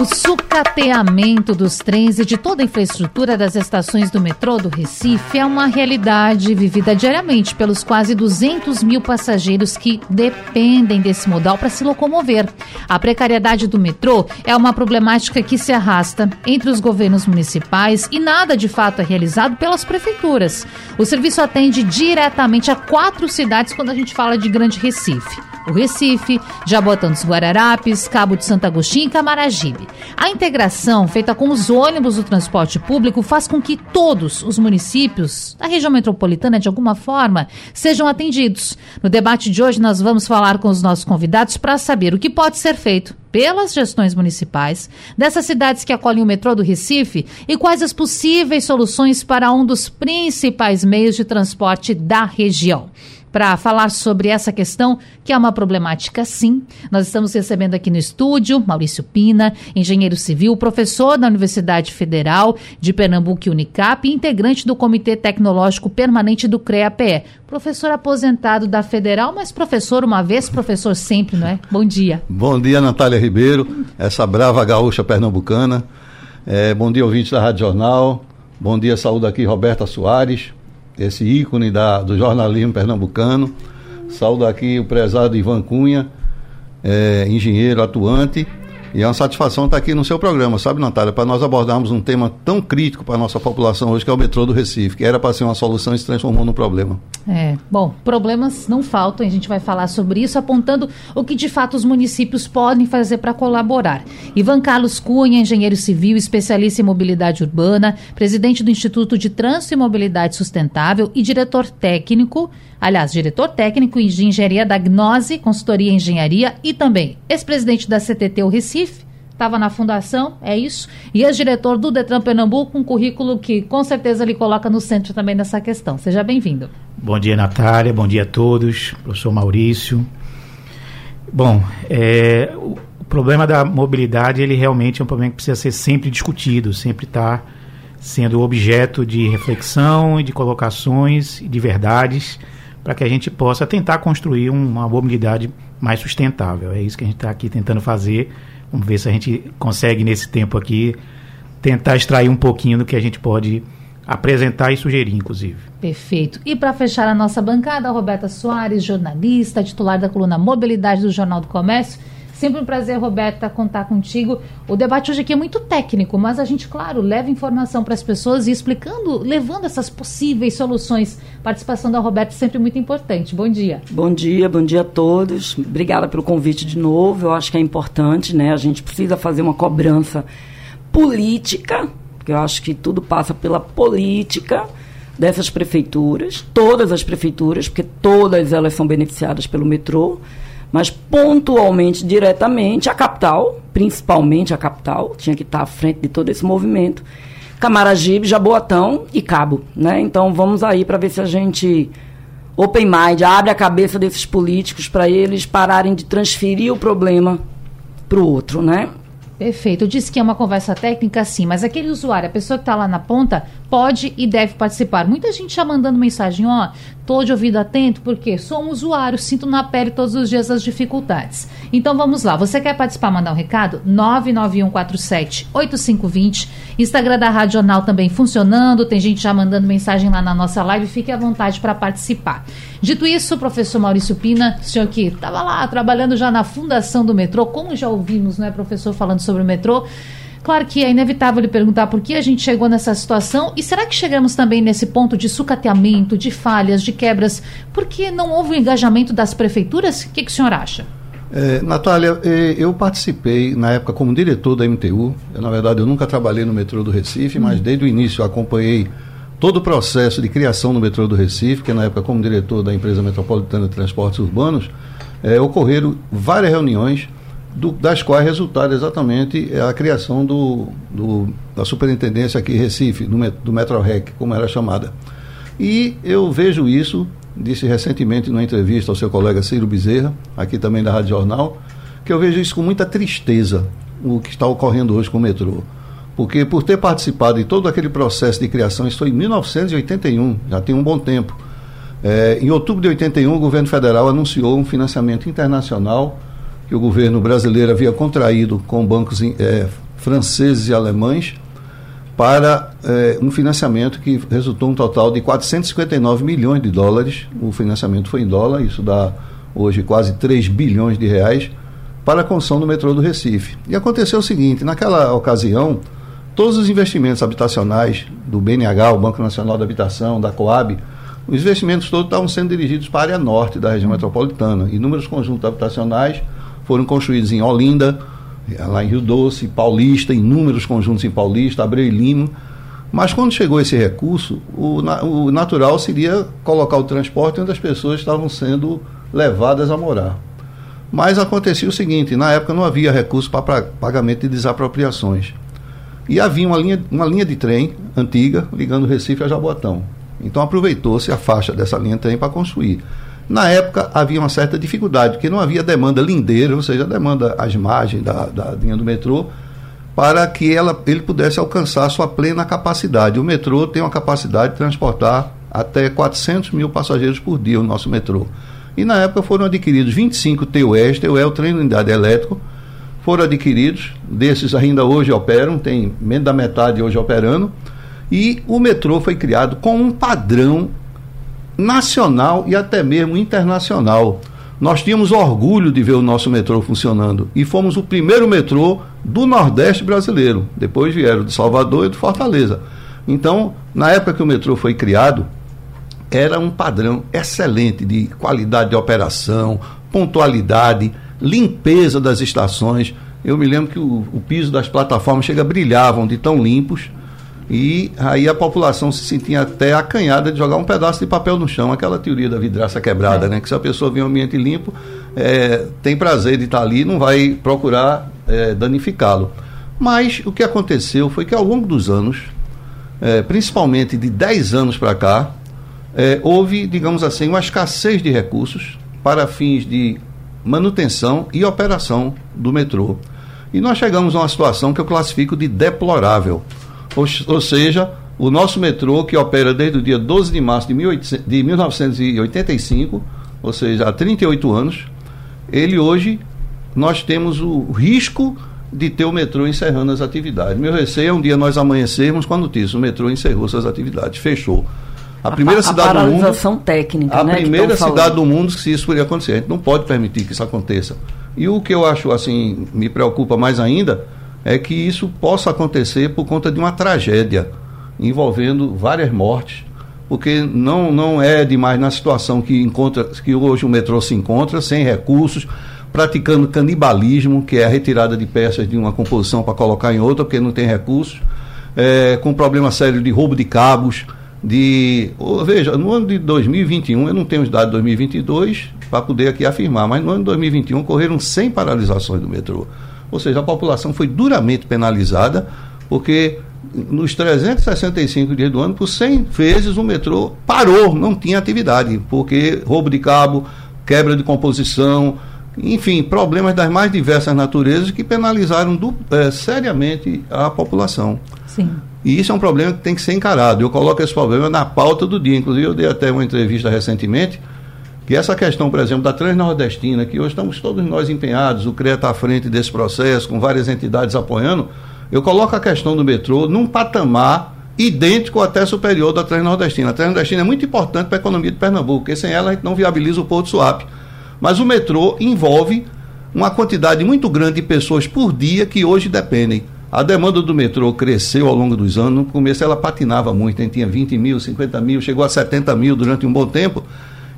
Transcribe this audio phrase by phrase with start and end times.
[0.00, 5.38] o sucateamento dos trens e de toda a infraestrutura das estações do metrô do Recife
[5.38, 11.68] é uma realidade vivida diariamente pelos quase 200 mil passageiros que dependem desse modal para
[11.68, 12.48] se locomover.
[12.88, 18.18] A precariedade do metrô é uma problemática que se arrasta entre os governos municipais e
[18.18, 20.66] nada de fato é realizado pelas prefeituras.
[20.96, 25.72] O serviço atende diretamente a quatro cidades quando a gente fala de Grande Recife o
[25.72, 29.86] Recife, Jabotão dos Guararapes, Cabo de Santo Agostinho e Camaragibe.
[30.16, 35.56] A integração feita com os ônibus do transporte público faz com que todos os municípios
[35.58, 38.76] da região metropolitana, de alguma forma, sejam atendidos.
[39.02, 42.30] No debate de hoje, nós vamos falar com os nossos convidados para saber o que
[42.30, 47.56] pode ser feito pelas gestões municipais dessas cidades que acolhem o metrô do Recife e
[47.56, 52.90] quais as possíveis soluções para um dos principais meios de transporte da região
[53.32, 56.62] para falar sobre essa questão, que é uma problemática sim.
[56.90, 62.92] Nós estamos recebendo aqui no estúdio Maurício Pina, engenheiro civil, professor da Universidade Federal de
[62.92, 67.22] Pernambuco Unicap e integrante do Comitê Tecnológico Permanente do CREA-PE.
[67.46, 71.58] Professor aposentado da Federal, mas professor uma vez, professor sempre, não é?
[71.70, 72.22] Bom dia.
[72.28, 75.84] Bom dia, Natália Ribeiro, essa brava gaúcha pernambucana.
[76.46, 78.24] É, bom dia, ouvintes da Rádio Jornal.
[78.60, 80.52] Bom dia, saúde aqui, Roberta Soares
[81.00, 83.52] esse ícone da, do jornalismo pernambucano.
[84.08, 86.08] Saúdo aqui o prezado Ivan Cunha,
[86.84, 88.46] é, engenheiro atuante
[88.94, 92.00] e é uma satisfação estar aqui no seu programa, sabe, Natália, para nós abordarmos um
[92.00, 95.04] tema tão crítico para a nossa população hoje, que é o metrô do Recife, que
[95.04, 97.00] era para ser uma solução e se transformou num problema.
[97.28, 101.48] É, bom, problemas não faltam, a gente vai falar sobre isso, apontando o que de
[101.48, 104.02] fato os municípios podem fazer para colaborar.
[104.34, 109.76] Ivan Carlos Cunha, engenheiro civil, especialista em mobilidade urbana, presidente do Instituto de Trânsito e
[109.76, 116.54] Mobilidade Sustentável e diretor técnico aliás, diretor técnico de engenharia da Gnose, consultoria em engenharia
[116.64, 121.90] e também ex-presidente da CTT o Recife, estava na fundação, é isso, e ex-diretor do
[121.90, 125.96] Detran Pernambuco, um currículo que com certeza lhe coloca no centro também dessa questão.
[125.96, 126.68] Seja bem-vindo.
[126.96, 130.06] Bom dia, Natália, bom dia a todos, professor Maurício.
[131.32, 132.76] Bom, é, o
[133.08, 137.38] problema da mobilidade, ele realmente é um problema que precisa ser sempre discutido, sempre estar
[137.38, 137.44] tá
[137.98, 142.38] sendo objeto de reflexão e de colocações e de verdades
[142.82, 146.72] para que a gente possa tentar construir uma mobilidade mais sustentável.
[146.72, 148.32] É isso que a gente está aqui tentando fazer.
[148.72, 150.94] Vamos ver se a gente consegue, nesse tempo aqui,
[151.60, 153.62] tentar extrair um pouquinho do que a gente pode
[154.06, 155.56] apresentar e sugerir, inclusive.
[155.80, 156.40] Perfeito.
[156.44, 161.40] E para fechar a nossa bancada, Roberta Soares, jornalista, titular da coluna Mobilidade do Jornal
[161.40, 162.00] do Comércio
[162.40, 164.40] Sempre um prazer, Roberta, contar contigo.
[164.66, 168.02] O debate hoje aqui é muito técnico, mas a gente, claro, leva informação para as
[168.02, 171.20] pessoas e explicando, levando essas possíveis soluções.
[171.42, 173.34] Participação da Roberta é sempre muito importante.
[173.34, 173.82] Bom dia.
[173.90, 175.58] Bom dia, bom dia a todos.
[175.58, 177.26] Obrigada pelo convite de novo.
[177.26, 178.54] Eu acho que é importante, né?
[178.54, 180.24] A gente precisa fazer uma cobrança
[180.90, 184.66] política, porque eu acho que tudo passa pela política
[185.18, 190.18] dessas prefeituras, todas as prefeituras, porque todas elas são beneficiadas pelo metrô
[190.72, 196.28] mas pontualmente, diretamente, a capital, principalmente a capital, tinha que estar à frente de todo
[196.28, 197.02] esse movimento.
[197.58, 200.00] Camaragibe, Jaboatão e Cabo, né?
[200.00, 201.90] Então vamos aí para ver se a gente
[202.56, 207.38] open mind, abre a cabeça desses políticos para eles pararem de transferir o problema
[208.08, 208.88] para o outro, né?
[209.38, 209.84] Perfeito.
[209.84, 212.74] Eu disse que é uma conversa técnica, sim, mas aquele usuário, a pessoa que está
[212.74, 215.06] lá na ponta, pode e deve participar.
[215.06, 216.70] Muita gente já mandando mensagem, ó,
[217.10, 220.62] Estou de ouvido atento porque sou um usuário, sinto na pele todos os dias as
[220.62, 221.48] dificuldades.
[221.72, 222.36] Então vamos lá.
[222.36, 223.82] Você quer participar, mandar um recado?
[223.84, 226.48] 991478520.
[226.78, 228.86] Instagram da Rádio Jornal também funcionando.
[228.86, 230.86] Tem gente já mandando mensagem lá na nossa live.
[230.86, 232.44] Fique à vontade para participar.
[232.80, 237.46] Dito isso, professor Maurício Pina, senhor que estava lá trabalhando já na fundação do metrô,
[237.46, 239.84] como já ouvimos, né, professor, falando sobre o metrô.
[240.42, 243.84] Claro que é inevitável lhe perguntar por que a gente chegou nessa situação e será
[243.84, 247.42] que chegamos também nesse ponto de sucateamento, de falhas, de quebras,
[247.72, 250.02] porque não houve o engajamento das prefeituras?
[250.02, 250.86] O que, que o senhor acha?
[251.32, 255.14] É, Natália, é, eu participei na época como diretor da MTU.
[255.34, 257.42] Eu, na verdade, eu nunca trabalhei no metrô do Recife, hum.
[257.42, 258.88] mas desde o início eu acompanhei
[259.38, 262.74] todo o processo de criação do metrô do Recife, que na época como diretor da
[262.74, 264.70] empresa metropolitana de transportes urbanos,
[265.22, 267.08] é, ocorreram várias reuniões
[267.54, 273.30] do, das quais resultaram exatamente a criação do, do, da superintendência aqui em Recife, do,
[273.30, 274.92] do MetroRec, como era chamada.
[275.58, 277.06] E eu vejo isso,
[277.36, 281.58] disse recentemente numa entrevista ao seu colega Ciro Bezerra, aqui também da Rádio Jornal,
[282.04, 283.66] que eu vejo isso com muita tristeza,
[284.02, 285.62] o que está ocorrendo hoje com o metrô.
[286.16, 290.60] Porque por ter participado de todo aquele processo de criação, isso foi em 1981, já
[290.60, 291.36] tem um bom tempo.
[292.02, 296.18] É, em outubro de 81, o governo federal anunciou um financiamento internacional
[296.70, 301.34] que o governo brasileiro havia contraído com bancos é, franceses e alemães
[302.16, 307.26] para é, um financiamento que resultou um total de 459 milhões de dólares.
[307.42, 309.12] O financiamento foi em dólar, isso dá
[309.52, 311.50] hoje quase 3 bilhões de reais
[312.04, 313.58] para a construção do metrô do Recife.
[313.66, 315.80] E aconteceu o seguinte: naquela ocasião,
[316.36, 320.78] todos os investimentos habitacionais do BNH, o Banco Nacional da Habitação, da Coab,
[321.26, 324.68] os investimentos todos estavam sendo dirigidos para a área norte da região metropolitana.
[324.70, 326.22] Inúmeros conjuntos habitacionais
[326.70, 327.98] foram construídos em Olinda,
[328.60, 332.28] lá em Rio Doce, Paulista, inúmeros conjuntos em Paulista, Abreu e Lima.
[332.92, 337.98] Mas quando chegou esse recurso, o, o natural seria colocar o transporte onde as pessoas
[337.98, 338.80] estavam sendo
[339.12, 340.16] levadas a morar.
[340.92, 345.34] Mas acontecia o seguinte: na época não havia recurso para pagamento de desapropriações.
[346.08, 349.82] E havia uma linha, uma linha de trem antiga ligando Recife a Jabotão.
[350.20, 352.80] Então aproveitou-se a faixa dessa linha de trem para construir.
[353.30, 357.54] Na época havia uma certa dificuldade, porque não havia demanda lindeira, ou seja, demanda às
[357.54, 359.26] margens da, da linha do metrô,
[359.94, 363.20] para que ela, ele pudesse alcançar sua plena capacidade.
[363.20, 367.88] O metrô tem uma capacidade de transportar até 400 mil passageiros por dia, o nosso
[367.88, 368.26] metrô.
[368.76, 372.40] E na época foram adquiridos 25 TUEs, TUE é o trem de unidade elétrico,
[373.04, 377.52] foram adquiridos, desses ainda hoje operam, tem menos da metade hoje operando,
[378.10, 380.68] e o metrô foi criado com um padrão
[381.60, 384.20] nacional e até mesmo internacional.
[384.60, 389.26] Nós tínhamos orgulho de ver o nosso metrô funcionando e fomos o primeiro metrô do
[389.26, 390.46] Nordeste brasileiro.
[390.56, 392.60] Depois vieram de Salvador e de Fortaleza.
[393.08, 395.26] Então, na época que o metrô foi criado,
[396.10, 399.60] era um padrão excelente de qualidade de operação,
[399.90, 402.94] pontualidade, limpeza das estações.
[403.24, 406.90] Eu me lembro que o, o piso das plataformas chega brilhavam de tão limpos
[407.50, 411.48] e aí a população se sentia até acanhada de jogar um pedaço de papel no
[411.48, 413.28] chão, aquela teoria da vidraça quebrada, é.
[413.28, 413.40] né?
[413.40, 414.72] Que se a pessoa vê um ambiente limpo,
[415.16, 419.32] é, tem prazer de estar ali, não vai procurar é, danificá-lo.
[419.80, 422.18] Mas o que aconteceu foi que ao longo dos anos,
[423.00, 425.30] é, principalmente de 10 anos para cá,
[425.96, 429.98] é, houve, digamos assim, uma escassez de recursos para fins de
[430.44, 432.96] manutenção e operação do metrô.
[433.52, 436.44] E nós chegamos a uma situação que eu classifico de deplorável.
[436.96, 440.74] Ou, ou seja, o nosso metrô, que opera desde o dia 12 de março de,
[440.74, 443.02] 18, de 1985,
[443.42, 444.84] ou seja, há 38 anos,
[445.50, 446.20] ele hoje,
[446.74, 448.36] nós temos o risco
[448.72, 450.58] de ter o metrô encerrando as atividades.
[450.58, 454.18] Meu receio é um dia nós amanhecermos com a notícia: o metrô encerrou suas atividades,
[454.18, 454.64] fechou.
[455.22, 456.62] A primeira a, cidade a do mundo.
[456.64, 459.32] técnica, a né, primeira cidade do mundo que isso poderia acontecer.
[459.32, 460.96] A gente não pode permitir que isso aconteça.
[461.36, 464.06] E o que eu acho assim me preocupa mais ainda
[464.44, 467.50] é que isso possa acontecer por conta de uma tragédia
[467.98, 469.64] envolvendo várias mortes,
[470.08, 474.60] porque não não é demais na situação que encontra que hoje o metrô se encontra
[474.60, 475.46] sem recursos,
[475.92, 480.24] praticando canibalismo, que é a retirada de peças de uma composição para colocar em outra,
[480.24, 481.20] porque não tem recursos,
[481.76, 484.06] é, com problema sério de roubo de cabos
[484.42, 485.10] de.
[485.44, 489.44] Veja, no ano de 2021, eu não tenho os dados de 2022 para poder aqui
[489.44, 492.66] afirmar, mas no ano de 2021 ocorreram 100 paralisações do metrô.
[493.10, 495.48] Ou seja, a população foi duramente penalizada,
[495.88, 496.38] porque
[496.72, 502.62] nos 365 dias do ano, por 100 vezes o metrô parou, não tinha atividade, porque
[502.66, 503.44] roubo de cabo,
[503.84, 505.18] quebra de composição,
[505.58, 511.18] enfim, problemas das mais diversas naturezas que penalizaram do, é, seriamente a população.
[511.46, 511.70] Sim.
[512.04, 513.62] E isso é um problema que tem que ser encarado.
[513.62, 515.36] Eu coloco esse problema na pauta do dia.
[515.36, 517.40] Inclusive, eu dei até uma entrevista recentemente
[518.10, 521.94] que essa questão, por exemplo, da Transnordestina, que hoje estamos todos nós empenhados, o CREA
[521.94, 524.66] está à frente desse processo, com várias entidades apoiando,
[525.12, 529.90] eu coloco a questão do metrô num patamar idêntico até superior da Transnordestina.
[529.90, 532.64] A Transnordestina é muito importante para a economia de Pernambuco, porque sem ela a gente
[532.64, 533.86] não viabiliza o Porto Suape.
[534.40, 535.86] Mas o metrô envolve
[536.34, 539.62] uma quantidade muito grande de pessoas por dia que hoje dependem.
[539.92, 542.12] A demanda do metrô cresceu ao longo dos anos.
[542.12, 545.76] No começo ela patinava muito, a gente tinha 20 mil, 50 mil, chegou a 70
[545.76, 546.82] mil durante um bom tempo.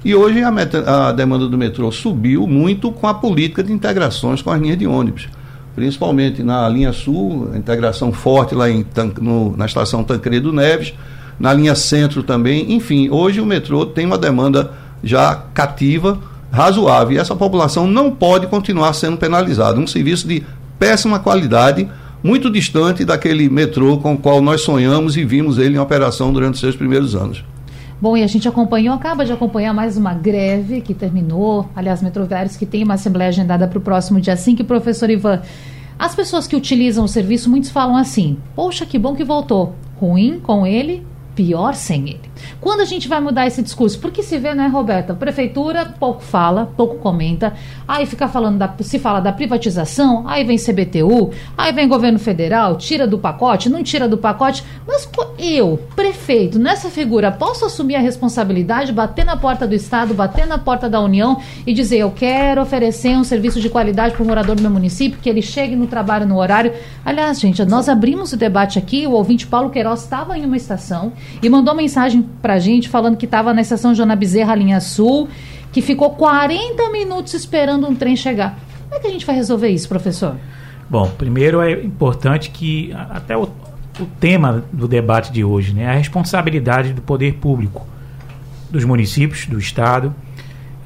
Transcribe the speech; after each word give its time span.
E 0.05 0.15
hoje 0.15 0.43
a, 0.43 1.09
a 1.09 1.13
demanda 1.13 1.47
do 1.47 1.57
metrô 1.57 1.93
subiu 1.93 2.47
muito 2.47 2.91
com 2.91 3.07
a 3.07 3.15
política 3.15 3.63
de 3.63 3.73
integrações 3.73 4.43
com 4.43 4.51
as 4.51 4.61
linhas 4.61 4.79
de 4.79 4.87
ônibus. 4.87 5.29
Principalmente 5.77 6.43
na 6.43 6.69
linha 6.69 6.93
sul, 6.93 7.53
integração 7.55 8.13
forte 8.13 8.55
lá 8.55 8.69
em, 8.69 8.85
no, 9.21 9.57
na 9.57 9.65
estação 9.65 10.03
Tancredo 10.03 10.53
Neves, 10.53 10.93
na 11.39 11.53
linha 11.53 11.75
centro 11.75 12.23
também. 12.23 12.73
Enfim, 12.73 13.09
hoje 13.11 13.41
o 13.41 13.47
metrô 13.47 13.87
tem 13.87 14.05
uma 14.05 14.19
demanda 14.19 14.73
já 15.05 15.35
cativa, 15.55 16.19
razoável. 16.51 17.17
E 17.17 17.19
essa 17.19 17.37
população 17.37 17.87
não 17.87 18.11
pode 18.11 18.49
continuar 18.49 18.93
sendo 18.93 19.17
penalizada. 19.17 19.79
Um 19.79 19.87
serviço 19.87 20.27
de 20.27 20.43
péssima 20.79 21.21
qualidade 21.21 21.89
muito 22.23 22.51
distante 22.51 23.05
daquele 23.05 23.49
metrô 23.49 23.99
com 23.99 24.15
o 24.15 24.19
qual 24.19 24.43
nós 24.43 24.61
sonhamos 24.63 25.17
e 25.17 25.25
vimos 25.25 25.59
ele 25.59 25.77
em 25.77 25.81
operação 25.81 26.33
durante 26.33 26.55
os 26.55 26.61
seus 26.61 26.77
primeiros 26.77 27.15
anos. 27.15 27.45
Bom, 28.03 28.17
e 28.17 28.25
a 28.25 28.27
gente 28.27 28.49
acompanhou, 28.49 28.97
acaba 28.97 29.25
de 29.25 29.33
acompanhar 29.33 29.73
mais 29.73 29.97
uma 29.97 30.13
greve 30.13 30.81
que 30.81 30.93
terminou, 30.93 31.69
aliás, 31.73 32.03
Metroviários 32.03 32.57
que 32.57 32.67
tem 32.67 32.83
uma 32.83 32.95
assembleia 32.95 33.29
agendada 33.29 33.69
para 33.69 33.79
o 33.79 33.81
próximo 33.81 34.21
dia 34.21 34.37
5. 34.37 34.65
Professor 34.65 35.09
Ivan, 35.09 35.41
as 35.97 36.13
pessoas 36.13 36.49
que 36.49 36.57
utilizam 36.57 37.05
o 37.05 37.09
serviço, 37.09 37.49
muitos 37.49 37.71
falam 37.71 37.97
assim: 37.97 38.39
Poxa, 38.57 38.85
que 38.85 38.99
bom 38.99 39.15
que 39.15 39.23
voltou. 39.23 39.77
Ruim 40.01 40.41
com 40.41 40.67
ele, 40.67 41.07
pior 41.37 41.77
sem 41.77 42.09
ele. 42.09 42.32
Quando 42.61 42.81
a 42.81 42.85
gente 42.85 43.09
vai 43.09 43.21
mudar 43.21 43.47
esse 43.47 43.63
discurso? 43.63 43.99
Porque 43.99 44.23
se 44.23 44.39
vê, 44.39 44.55
né, 44.55 44.67
Roberta? 44.67 45.15
Prefeitura 45.15 45.85
pouco 45.99 46.23
fala, 46.23 46.73
pouco 46.77 46.97
comenta. 46.97 47.53
Aí 47.87 48.07
fica 48.07 48.29
falando 48.29 48.59
da, 48.59 48.75
se 48.81 48.99
fala 48.99 49.21
da 49.21 49.33
privatização, 49.33 50.27
aí 50.27 50.45
vem 50.45 50.57
CBTU, 50.57 51.31
aí 51.57 51.73
vem 51.73 51.89
governo 51.89 52.19
federal, 52.19 52.77
tira 52.77 53.07
do 53.07 53.19
pacote, 53.19 53.69
não 53.69 53.83
tira 53.83 54.09
do 54.09 54.19
pacote. 54.19 54.65
Mas 54.87 55.09
eu, 55.39 55.79
prefeito, 55.97 56.59
nessa 56.59 56.89
figura, 56.89 57.33
posso 57.33 57.65
assumir 57.65 57.97
a 57.97 58.01
responsabilidade, 58.01 58.93
bater 58.93 59.25
na 59.25 59.37
porta 59.37 59.67
do 59.67 59.75
Estado, 59.75 60.15
bater 60.15 60.47
na 60.47 60.59
porta 60.59 60.89
da 60.89 61.01
União 61.01 61.41
e 61.67 61.75
dizer: 61.75 61.99
eu 61.99 62.11
quero 62.11 62.63
oferecer 62.63 63.17
um 63.17 63.25
serviço 63.25 63.61
de 63.61 63.69
qualidade 63.69 64.15
para 64.15 64.23
o 64.23 64.27
morador 64.27 64.57
do 64.57 64.63
meu 64.63 64.71
município, 64.71 65.19
que 65.21 65.29
ele 65.29 65.43
chegue 65.43 65.75
no 65.75 65.87
trabalho 65.87 66.27
no 66.27 66.39
horário. 66.39 66.73
Aliás, 67.05 67.41
gente, 67.41 67.65
nós 67.65 67.89
abrimos 67.89 68.33
o 68.33 68.37
debate 68.37 68.79
aqui, 68.79 69.07
o 69.07 69.13
ouvinte 69.13 69.47
Paulo 69.47 69.71
Queiroz 69.71 70.03
estava 70.03 70.39
em 70.39 70.45
uma 70.45 70.57
estação 70.57 71.13
e 71.43 71.49
mandou 71.49 71.75
mensagem 71.75 72.23
para 72.41 72.55
a 72.55 72.59
gente 72.59 72.89
falando 72.89 73.17
que 73.17 73.25
estava 73.25 73.53
na 73.53 73.61
estação 73.61 73.95
Jona 73.95 74.17
Bezerra, 74.17 74.55
linha 74.55 74.81
sul, 74.81 75.29
que 75.73 75.83
ficou 75.83 76.11
40 76.11 76.91
minutos 76.91 77.35
esperando 77.35 77.87
um 77.89 77.95
trem 77.95 78.17
chegar. 78.17 78.59
Como 78.85 78.95
é 78.95 79.01
que 79.01 79.07
a 79.07 79.11
gente 79.11 79.27
vai 79.27 79.35
resolver 79.35 79.69
isso, 79.69 79.89
professor? 79.89 80.37
Bom, 80.89 81.09
primeiro 81.17 81.63
é 81.63 81.73
importante 81.73 82.51
que 82.51 82.93
até 83.11 83.37
o, 83.37 83.45
o 83.45 84.07
tema 84.21 84.65
do 84.73 84.87
debate 84.87 85.33
de 85.33 85.43
hoje, 85.43 85.73
né, 85.73 85.89
a 85.89 85.95
responsabilidade 85.95 86.93
do 86.93 87.01
poder 87.01 87.35
público, 87.35 87.87
dos 88.71 88.85
municípios, 88.85 89.47
do 89.47 89.59
Estado. 89.59 90.15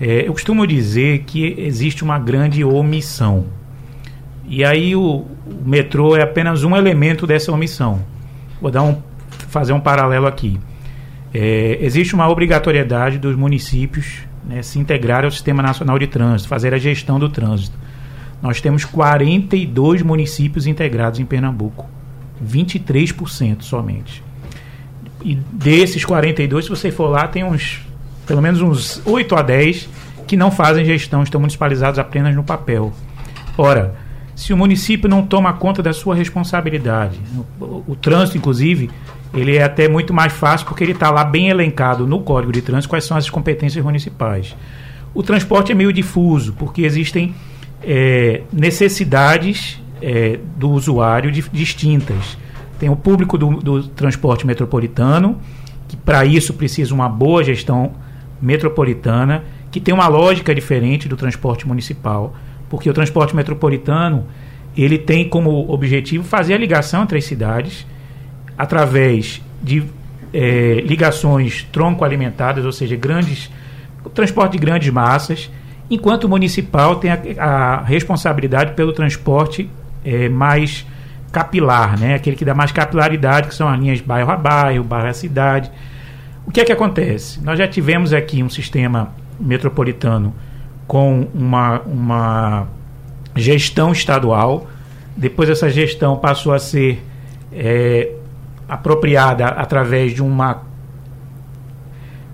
É, 0.00 0.28
eu 0.28 0.32
costumo 0.32 0.66
dizer 0.66 1.24
que 1.24 1.54
existe 1.58 2.04
uma 2.04 2.18
grande 2.18 2.62
omissão. 2.64 3.46
E 4.46 4.64
aí 4.64 4.94
o, 4.94 5.24
o 5.46 5.64
metrô 5.64 6.16
é 6.16 6.22
apenas 6.22 6.64
um 6.64 6.76
elemento 6.76 7.26
dessa 7.26 7.50
omissão. 7.50 8.00
Vou 8.60 8.70
dar 8.70 8.82
um, 8.82 8.96
fazer 9.48 9.72
um 9.72 9.80
paralelo 9.80 10.26
aqui. 10.26 10.58
É, 11.38 11.76
existe 11.82 12.14
uma 12.14 12.26
obrigatoriedade 12.30 13.18
dos 13.18 13.36
municípios 13.36 14.20
né, 14.42 14.62
se 14.62 14.78
integrarem 14.78 15.26
ao 15.26 15.30
Sistema 15.30 15.62
Nacional 15.62 15.98
de 15.98 16.06
Trânsito, 16.06 16.48
fazer 16.48 16.72
a 16.72 16.78
gestão 16.78 17.18
do 17.18 17.28
trânsito. 17.28 17.76
Nós 18.40 18.58
temos 18.58 18.86
42 18.86 20.00
municípios 20.00 20.66
integrados 20.66 21.20
em 21.20 21.26
Pernambuco, 21.26 21.86
23% 22.42 23.60
somente. 23.60 24.24
E 25.22 25.34
desses 25.52 26.06
42, 26.06 26.64
se 26.64 26.70
você 26.70 26.90
for 26.90 27.08
lá, 27.08 27.28
tem 27.28 27.44
uns, 27.44 27.82
pelo 28.26 28.40
menos 28.40 28.62
uns 28.62 29.02
8 29.04 29.36
a 29.36 29.42
10 29.42 29.90
que 30.26 30.38
não 30.38 30.50
fazem 30.50 30.86
gestão, 30.86 31.22
estão 31.22 31.38
municipalizados 31.38 31.98
apenas 31.98 32.34
no 32.34 32.42
papel. 32.42 32.94
Ora, 33.58 33.94
se 34.34 34.54
o 34.54 34.56
município 34.56 35.06
não 35.06 35.26
toma 35.26 35.52
conta 35.52 35.82
da 35.82 35.92
sua 35.92 36.14
responsabilidade, 36.14 37.20
o, 37.60 37.84
o 37.88 37.94
trânsito, 37.94 38.38
inclusive, 38.38 38.90
ele 39.34 39.56
é 39.56 39.62
até 39.62 39.88
muito 39.88 40.14
mais 40.14 40.32
fácil 40.32 40.66
porque 40.66 40.84
ele 40.84 40.92
está 40.92 41.10
lá 41.10 41.24
bem 41.24 41.48
elencado 41.48 42.06
no 42.06 42.20
Código 42.20 42.52
de 42.52 42.62
Trânsito 42.62 42.88
quais 42.88 43.04
são 43.04 43.16
as 43.16 43.28
competências 43.28 43.84
municipais. 43.84 44.56
O 45.14 45.22
transporte 45.22 45.72
é 45.72 45.74
meio 45.74 45.92
difuso, 45.92 46.52
porque 46.54 46.82
existem 46.82 47.34
é, 47.82 48.42
necessidades 48.52 49.80
é, 50.02 50.38
do 50.56 50.70
usuário 50.70 51.30
de, 51.30 51.42
distintas. 51.50 52.36
Tem 52.78 52.88
o 52.88 52.96
público 52.96 53.38
do, 53.38 53.56
do 53.56 53.82
transporte 53.88 54.46
metropolitano, 54.46 55.38
que 55.88 55.96
para 55.96 56.24
isso 56.24 56.52
precisa 56.54 56.92
uma 56.94 57.08
boa 57.08 57.42
gestão 57.42 57.92
metropolitana, 58.40 59.44
que 59.70 59.80
tem 59.80 59.94
uma 59.94 60.08
lógica 60.08 60.54
diferente 60.54 61.08
do 61.08 61.16
transporte 61.16 61.66
municipal, 61.66 62.34
porque 62.68 62.90
o 62.90 62.92
transporte 62.92 63.34
metropolitano 63.34 64.26
ele 64.76 64.98
tem 64.98 65.26
como 65.26 65.70
objetivo 65.70 66.24
fazer 66.24 66.54
a 66.54 66.58
ligação 66.58 67.02
entre 67.02 67.16
as 67.16 67.24
cidades 67.24 67.86
através 68.56 69.42
de 69.62 69.84
é, 70.32 70.82
ligações 70.86 71.66
tronco-alimentadas, 71.72 72.64
ou 72.64 72.72
seja, 72.72 72.96
grandes 72.96 73.50
transporte 74.14 74.52
de 74.52 74.58
grandes 74.58 74.88
massas, 74.90 75.50
enquanto 75.90 76.24
o 76.24 76.28
municipal 76.28 76.96
tem 76.96 77.10
a, 77.10 77.18
a 77.38 77.82
responsabilidade 77.82 78.74
pelo 78.74 78.92
transporte 78.92 79.68
é, 80.04 80.28
mais 80.28 80.86
capilar, 81.32 81.98
né? 81.98 82.14
aquele 82.14 82.36
que 82.36 82.44
dá 82.44 82.54
mais 82.54 82.72
capilaridade, 82.72 83.48
que 83.48 83.54
são 83.54 83.68
as 83.68 83.78
linhas 83.78 84.00
bairro 84.00 84.30
a 84.30 84.36
bairro, 84.36 84.84
bairro 84.84 85.08
a 85.08 85.12
cidade. 85.12 85.70
O 86.46 86.50
que 86.50 86.60
é 86.60 86.64
que 86.64 86.72
acontece? 86.72 87.42
Nós 87.42 87.58
já 87.58 87.66
tivemos 87.66 88.12
aqui 88.12 88.42
um 88.42 88.48
sistema 88.48 89.12
metropolitano 89.38 90.34
com 90.86 91.28
uma, 91.34 91.80
uma 91.80 92.68
gestão 93.34 93.92
estadual, 93.92 94.68
depois 95.16 95.50
essa 95.50 95.68
gestão 95.68 96.16
passou 96.16 96.52
a 96.52 96.58
ser 96.58 97.02
é, 97.52 98.12
apropriada 98.68 99.46
através 99.46 100.12
de 100.14 100.22
uma 100.22 100.62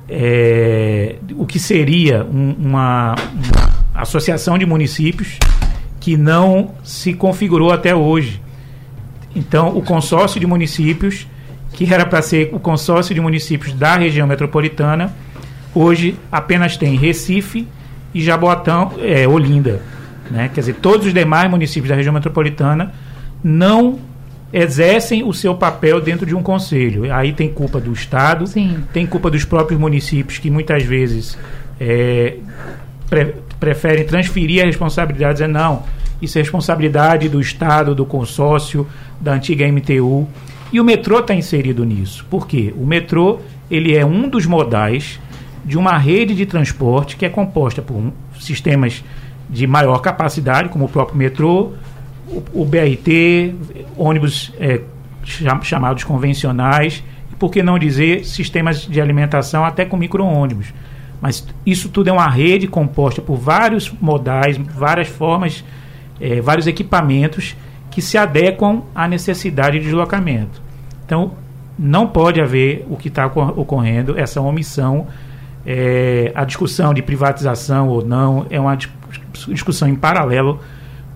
é, 0.08 1.16
o 1.36 1.46
que 1.46 1.58
seria 1.58 2.24
um, 2.24 2.54
uma, 2.58 3.14
uma, 3.14 3.72
associação 3.94 4.58
de 4.58 4.66
municípios 4.66 5.38
que 6.00 6.16
não 6.16 6.74
se 6.82 7.14
configurou 7.14 7.72
até 7.72 7.94
hoje. 7.94 8.42
Então, 9.34 9.76
o 9.76 9.80
consórcio 9.80 10.38
de 10.38 10.46
municípios, 10.46 11.26
que 11.72 11.92
era 11.92 12.04
para 12.04 12.20
ser 12.20 12.50
o 12.52 12.60
consórcio 12.60 13.14
de 13.14 13.20
municípios 13.20 13.72
da 13.72 13.96
região 13.96 14.26
metropolitana, 14.26 15.14
hoje 15.74 16.16
apenas 16.30 16.76
tem 16.76 16.96
Recife 16.96 17.66
e 18.12 18.20
Jaboatão, 18.20 18.92
é, 18.98 19.26
Olinda. 19.26 19.80
Né? 20.30 20.50
Quer 20.52 20.60
dizer, 20.60 20.74
todos 20.74 21.06
os 21.06 21.14
demais 21.14 21.50
municípios 21.50 21.88
da 21.88 21.94
região 21.94 22.12
metropolitana 22.12 22.92
não 23.42 23.98
exercem 24.52 25.22
o 25.24 25.32
seu 25.32 25.54
papel 25.54 26.00
dentro 26.00 26.26
de 26.26 26.34
um 26.34 26.42
conselho. 26.42 27.12
Aí 27.12 27.32
tem 27.32 27.48
culpa 27.48 27.80
do 27.80 27.92
Estado, 27.92 28.46
Sim. 28.46 28.84
tem 28.92 29.06
culpa 29.06 29.30
dos 29.30 29.44
próprios 29.44 29.80
municípios 29.80 30.38
que 30.38 30.50
muitas 30.50 30.82
vezes 30.82 31.38
é, 31.80 32.36
pre 33.08 33.34
preferem 33.58 34.04
transferir 34.04 34.60
a 34.60 34.66
responsabilidade, 34.66 35.34
dizer 35.34 35.46
não, 35.46 35.84
isso 36.20 36.36
é 36.36 36.40
responsabilidade 36.40 37.28
do 37.28 37.40
Estado, 37.40 37.94
do 37.94 38.04
consórcio, 38.04 38.86
da 39.20 39.34
antiga 39.34 39.64
MTU. 39.70 40.26
E 40.72 40.80
o 40.80 40.84
metrô 40.84 41.20
está 41.20 41.32
inserido 41.32 41.84
nisso. 41.84 42.26
Por 42.28 42.48
quê? 42.48 42.74
O 42.76 42.84
metrô 42.84 43.38
ele 43.70 43.96
é 43.96 44.04
um 44.04 44.28
dos 44.28 44.46
modais 44.46 45.20
de 45.64 45.78
uma 45.78 45.96
rede 45.96 46.34
de 46.34 46.44
transporte 46.44 47.16
que 47.16 47.24
é 47.24 47.28
composta 47.28 47.80
por 47.80 48.12
sistemas 48.40 49.04
de 49.48 49.66
maior 49.66 49.98
capacidade, 49.98 50.68
como 50.68 50.86
o 50.86 50.88
próprio 50.88 51.16
metrô, 51.16 51.72
o, 52.52 52.64
BRT, 52.64 53.54
ônibus 53.96 54.52
é, 54.58 54.80
chamados 55.62 56.04
convencionais, 56.04 57.02
e 57.30 57.36
por 57.36 57.50
que 57.50 57.62
não 57.62 57.78
dizer 57.78 58.24
sistemas 58.24 58.82
de 58.82 59.00
alimentação 59.00 59.64
até 59.64 59.84
com 59.84 59.96
micro-ônibus. 59.96 60.72
Mas 61.20 61.46
isso 61.64 61.88
tudo 61.88 62.08
é 62.08 62.12
uma 62.12 62.28
rede 62.28 62.66
composta 62.66 63.22
por 63.22 63.36
vários 63.36 63.92
modais, 64.00 64.56
várias 64.56 65.08
formas, 65.08 65.64
é, 66.20 66.40
vários 66.40 66.66
equipamentos 66.66 67.56
que 67.90 68.02
se 68.02 68.18
adequam 68.18 68.82
à 68.94 69.06
necessidade 69.06 69.78
de 69.78 69.84
deslocamento. 69.84 70.60
Então, 71.04 71.32
não 71.78 72.06
pode 72.06 72.40
haver 72.40 72.86
o 72.88 72.96
que 72.96 73.08
está 73.08 73.26
ocorrendo, 73.26 74.18
essa 74.18 74.40
omissão. 74.40 75.06
É, 75.64 76.32
a 76.34 76.44
discussão 76.44 76.92
de 76.92 77.02
privatização 77.02 77.88
ou 77.88 78.04
não 78.04 78.46
é 78.50 78.58
uma 78.58 78.76
discussão 79.48 79.88
em 79.88 79.94
paralelo 79.94 80.58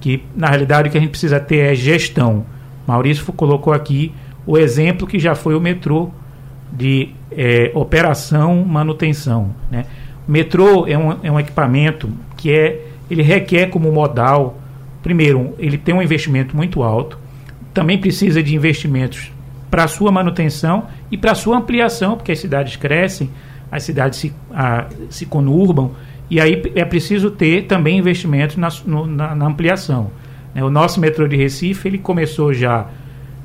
que 0.07 0.23
na 0.37 0.47
realidade 0.47 0.89
o 0.89 0.93
que 0.93 0.97
a 0.97 1.01
gente 1.01 1.11
precisa 1.11 1.41
ter 1.41 1.73
é 1.73 1.75
gestão. 1.75 2.47
Maurício 2.87 3.33
colocou 3.33 3.73
aqui 3.73 4.15
o 4.47 4.57
exemplo 4.57 5.05
que 5.05 5.19
já 5.19 5.35
foi 5.35 5.57
o 5.57 5.61
metrô 5.61 6.13
de 6.73 7.09
é, 7.33 7.73
operação 7.75 8.65
manutenção. 8.65 9.53
Né? 9.69 9.85
Metrô 10.29 10.87
é 10.87 10.97
um, 10.97 11.17
é 11.25 11.33
um 11.33 11.41
equipamento 11.41 12.09
que 12.37 12.53
é, 12.53 12.87
ele 13.11 13.21
requer 13.21 13.67
como 13.67 13.91
modal, 13.91 14.61
primeiro, 15.03 15.57
ele 15.59 15.77
tem 15.77 15.93
um 15.93 16.01
investimento 16.01 16.57
muito 16.57 16.85
alto, 16.85 17.19
também 17.75 17.99
precisa 17.99 18.41
de 18.41 18.55
investimentos 18.55 19.33
para 19.69 19.89
sua 19.89 20.13
manutenção 20.13 20.85
e 21.11 21.19
para 21.19 21.35
sua 21.35 21.59
ampliação, 21.59 22.15
porque 22.17 22.31
as 22.31 22.39
cidades 22.39 22.77
crescem, 22.77 23.29
as 23.73 23.83
cidades 23.83 24.21
se, 24.21 24.33
a, 24.55 24.87
se 25.11 25.27
conurbam 25.27 25.97
e 26.31 26.41
aí 26.41 26.73
é 26.75 26.85
preciso 26.85 27.31
ter 27.31 27.67
também 27.67 27.99
investimentos 27.99 28.57
na, 28.57 28.69
no, 28.85 29.07
na, 29.07 29.35
na 29.35 29.47
ampliação. 29.47 30.11
Né? 30.55 30.63
O 30.65 30.71
nosso 30.71 31.01
metrô 31.01 31.27
de 31.29 31.37
Recife, 31.37 31.89
ele 31.89 31.99
começou 31.99 32.53
já, 32.53 32.87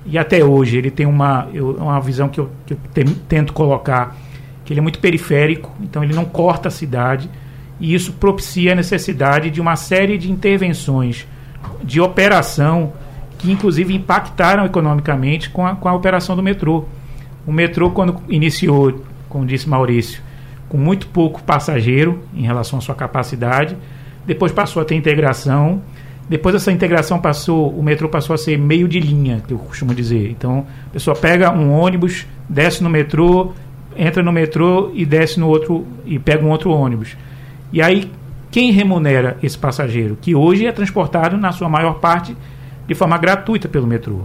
e 0.06 0.18
até 0.18 0.44
hoje, 0.44 0.78
ele 0.78 0.90
tem 0.90 1.06
uma, 1.06 1.48
eu, 1.54 1.72
uma 1.72 2.00
visão 2.00 2.28
que 2.28 2.40
eu, 2.40 2.50
que 2.66 2.74
eu 2.74 2.78
tento 3.28 3.54
colocar, 3.54 4.16
que 4.66 4.74
ele 4.74 4.80
é 4.80 4.84
muito 4.84 5.00
periférico, 5.00 5.72
então 5.82 6.04
ele 6.04 6.14
não 6.14 6.26
corta 6.26 6.70
a 6.70 6.72
cidade, 6.72 7.30
e 7.80 7.94
isso 7.94 8.14
propicia 8.14 8.74
a 8.74 8.76
necessidade 8.76 9.50
de 9.50 9.60
uma 9.60 9.76
série 9.76 10.18
de 10.18 10.32
intervenções 10.32 11.28
de 11.84 12.00
operação 12.00 12.94
que 13.38 13.52
inclusive 13.52 13.94
impactaram 13.94 14.66
economicamente 14.66 15.50
com 15.50 15.66
a, 15.66 15.76
com 15.76 15.90
a 15.90 15.94
operação 15.94 16.36
do 16.36 16.44
metrô. 16.44 16.86
O 17.46 17.52
metrô, 17.52 17.90
quando 17.90 18.22
iniciou 18.30 19.02
como 19.32 19.46
disse 19.46 19.68
Maurício, 19.68 20.22
com 20.72 20.78
muito 20.78 21.08
pouco 21.08 21.44
passageiro 21.44 22.24
em 22.34 22.44
relação 22.44 22.80
à 22.80 22.82
sua 22.82 22.96
capacidade. 22.96 23.76
Depois 24.26 24.54
passou 24.54 24.82
a 24.82 24.86
ter 24.86 24.96
integração. 24.96 25.82
Depois 26.30 26.54
dessa 26.54 26.72
integração 26.72 27.20
passou, 27.20 27.70
o 27.70 27.84
metrô 27.84 28.08
passou 28.08 28.34
a 28.34 28.38
ser 28.38 28.58
meio 28.58 28.88
de 28.88 28.98
linha, 28.98 29.44
que 29.46 29.54
eu 29.54 29.58
costumo 29.58 29.94
dizer. 29.94 30.32
Então, 30.32 30.66
a 30.88 30.90
pessoa 30.92 31.14
pega 31.14 31.52
um 31.52 31.74
ônibus, 31.74 32.26
desce 32.48 32.82
no 32.82 32.90
metrô, 32.90 33.52
entra 33.98 34.24
no 34.24 34.32
metrô 34.32 34.92
e 34.94 35.06
desce 35.06 35.38
no 35.42 35.50
outro 35.50 35.86
e 36.06 36.18
pega 36.18 36.42
um 36.42 36.50
outro 36.50 36.72
ônibus. 36.72 37.18
E 37.74 37.82
aí, 37.82 38.10
quem 38.50 38.72
remunera 38.72 39.38
esse 39.44 39.58
passageiro? 39.58 40.18
Que 40.22 40.34
hoje 40.34 40.66
é 40.66 40.72
transportado, 40.72 41.36
na 41.36 41.52
sua 41.52 41.68
maior 41.68 41.96
parte, 41.96 42.34
de 42.88 42.96
forma 42.96 43.18
gratuita 43.18 43.68
pelo 43.68 43.86
metrô. 43.86 44.22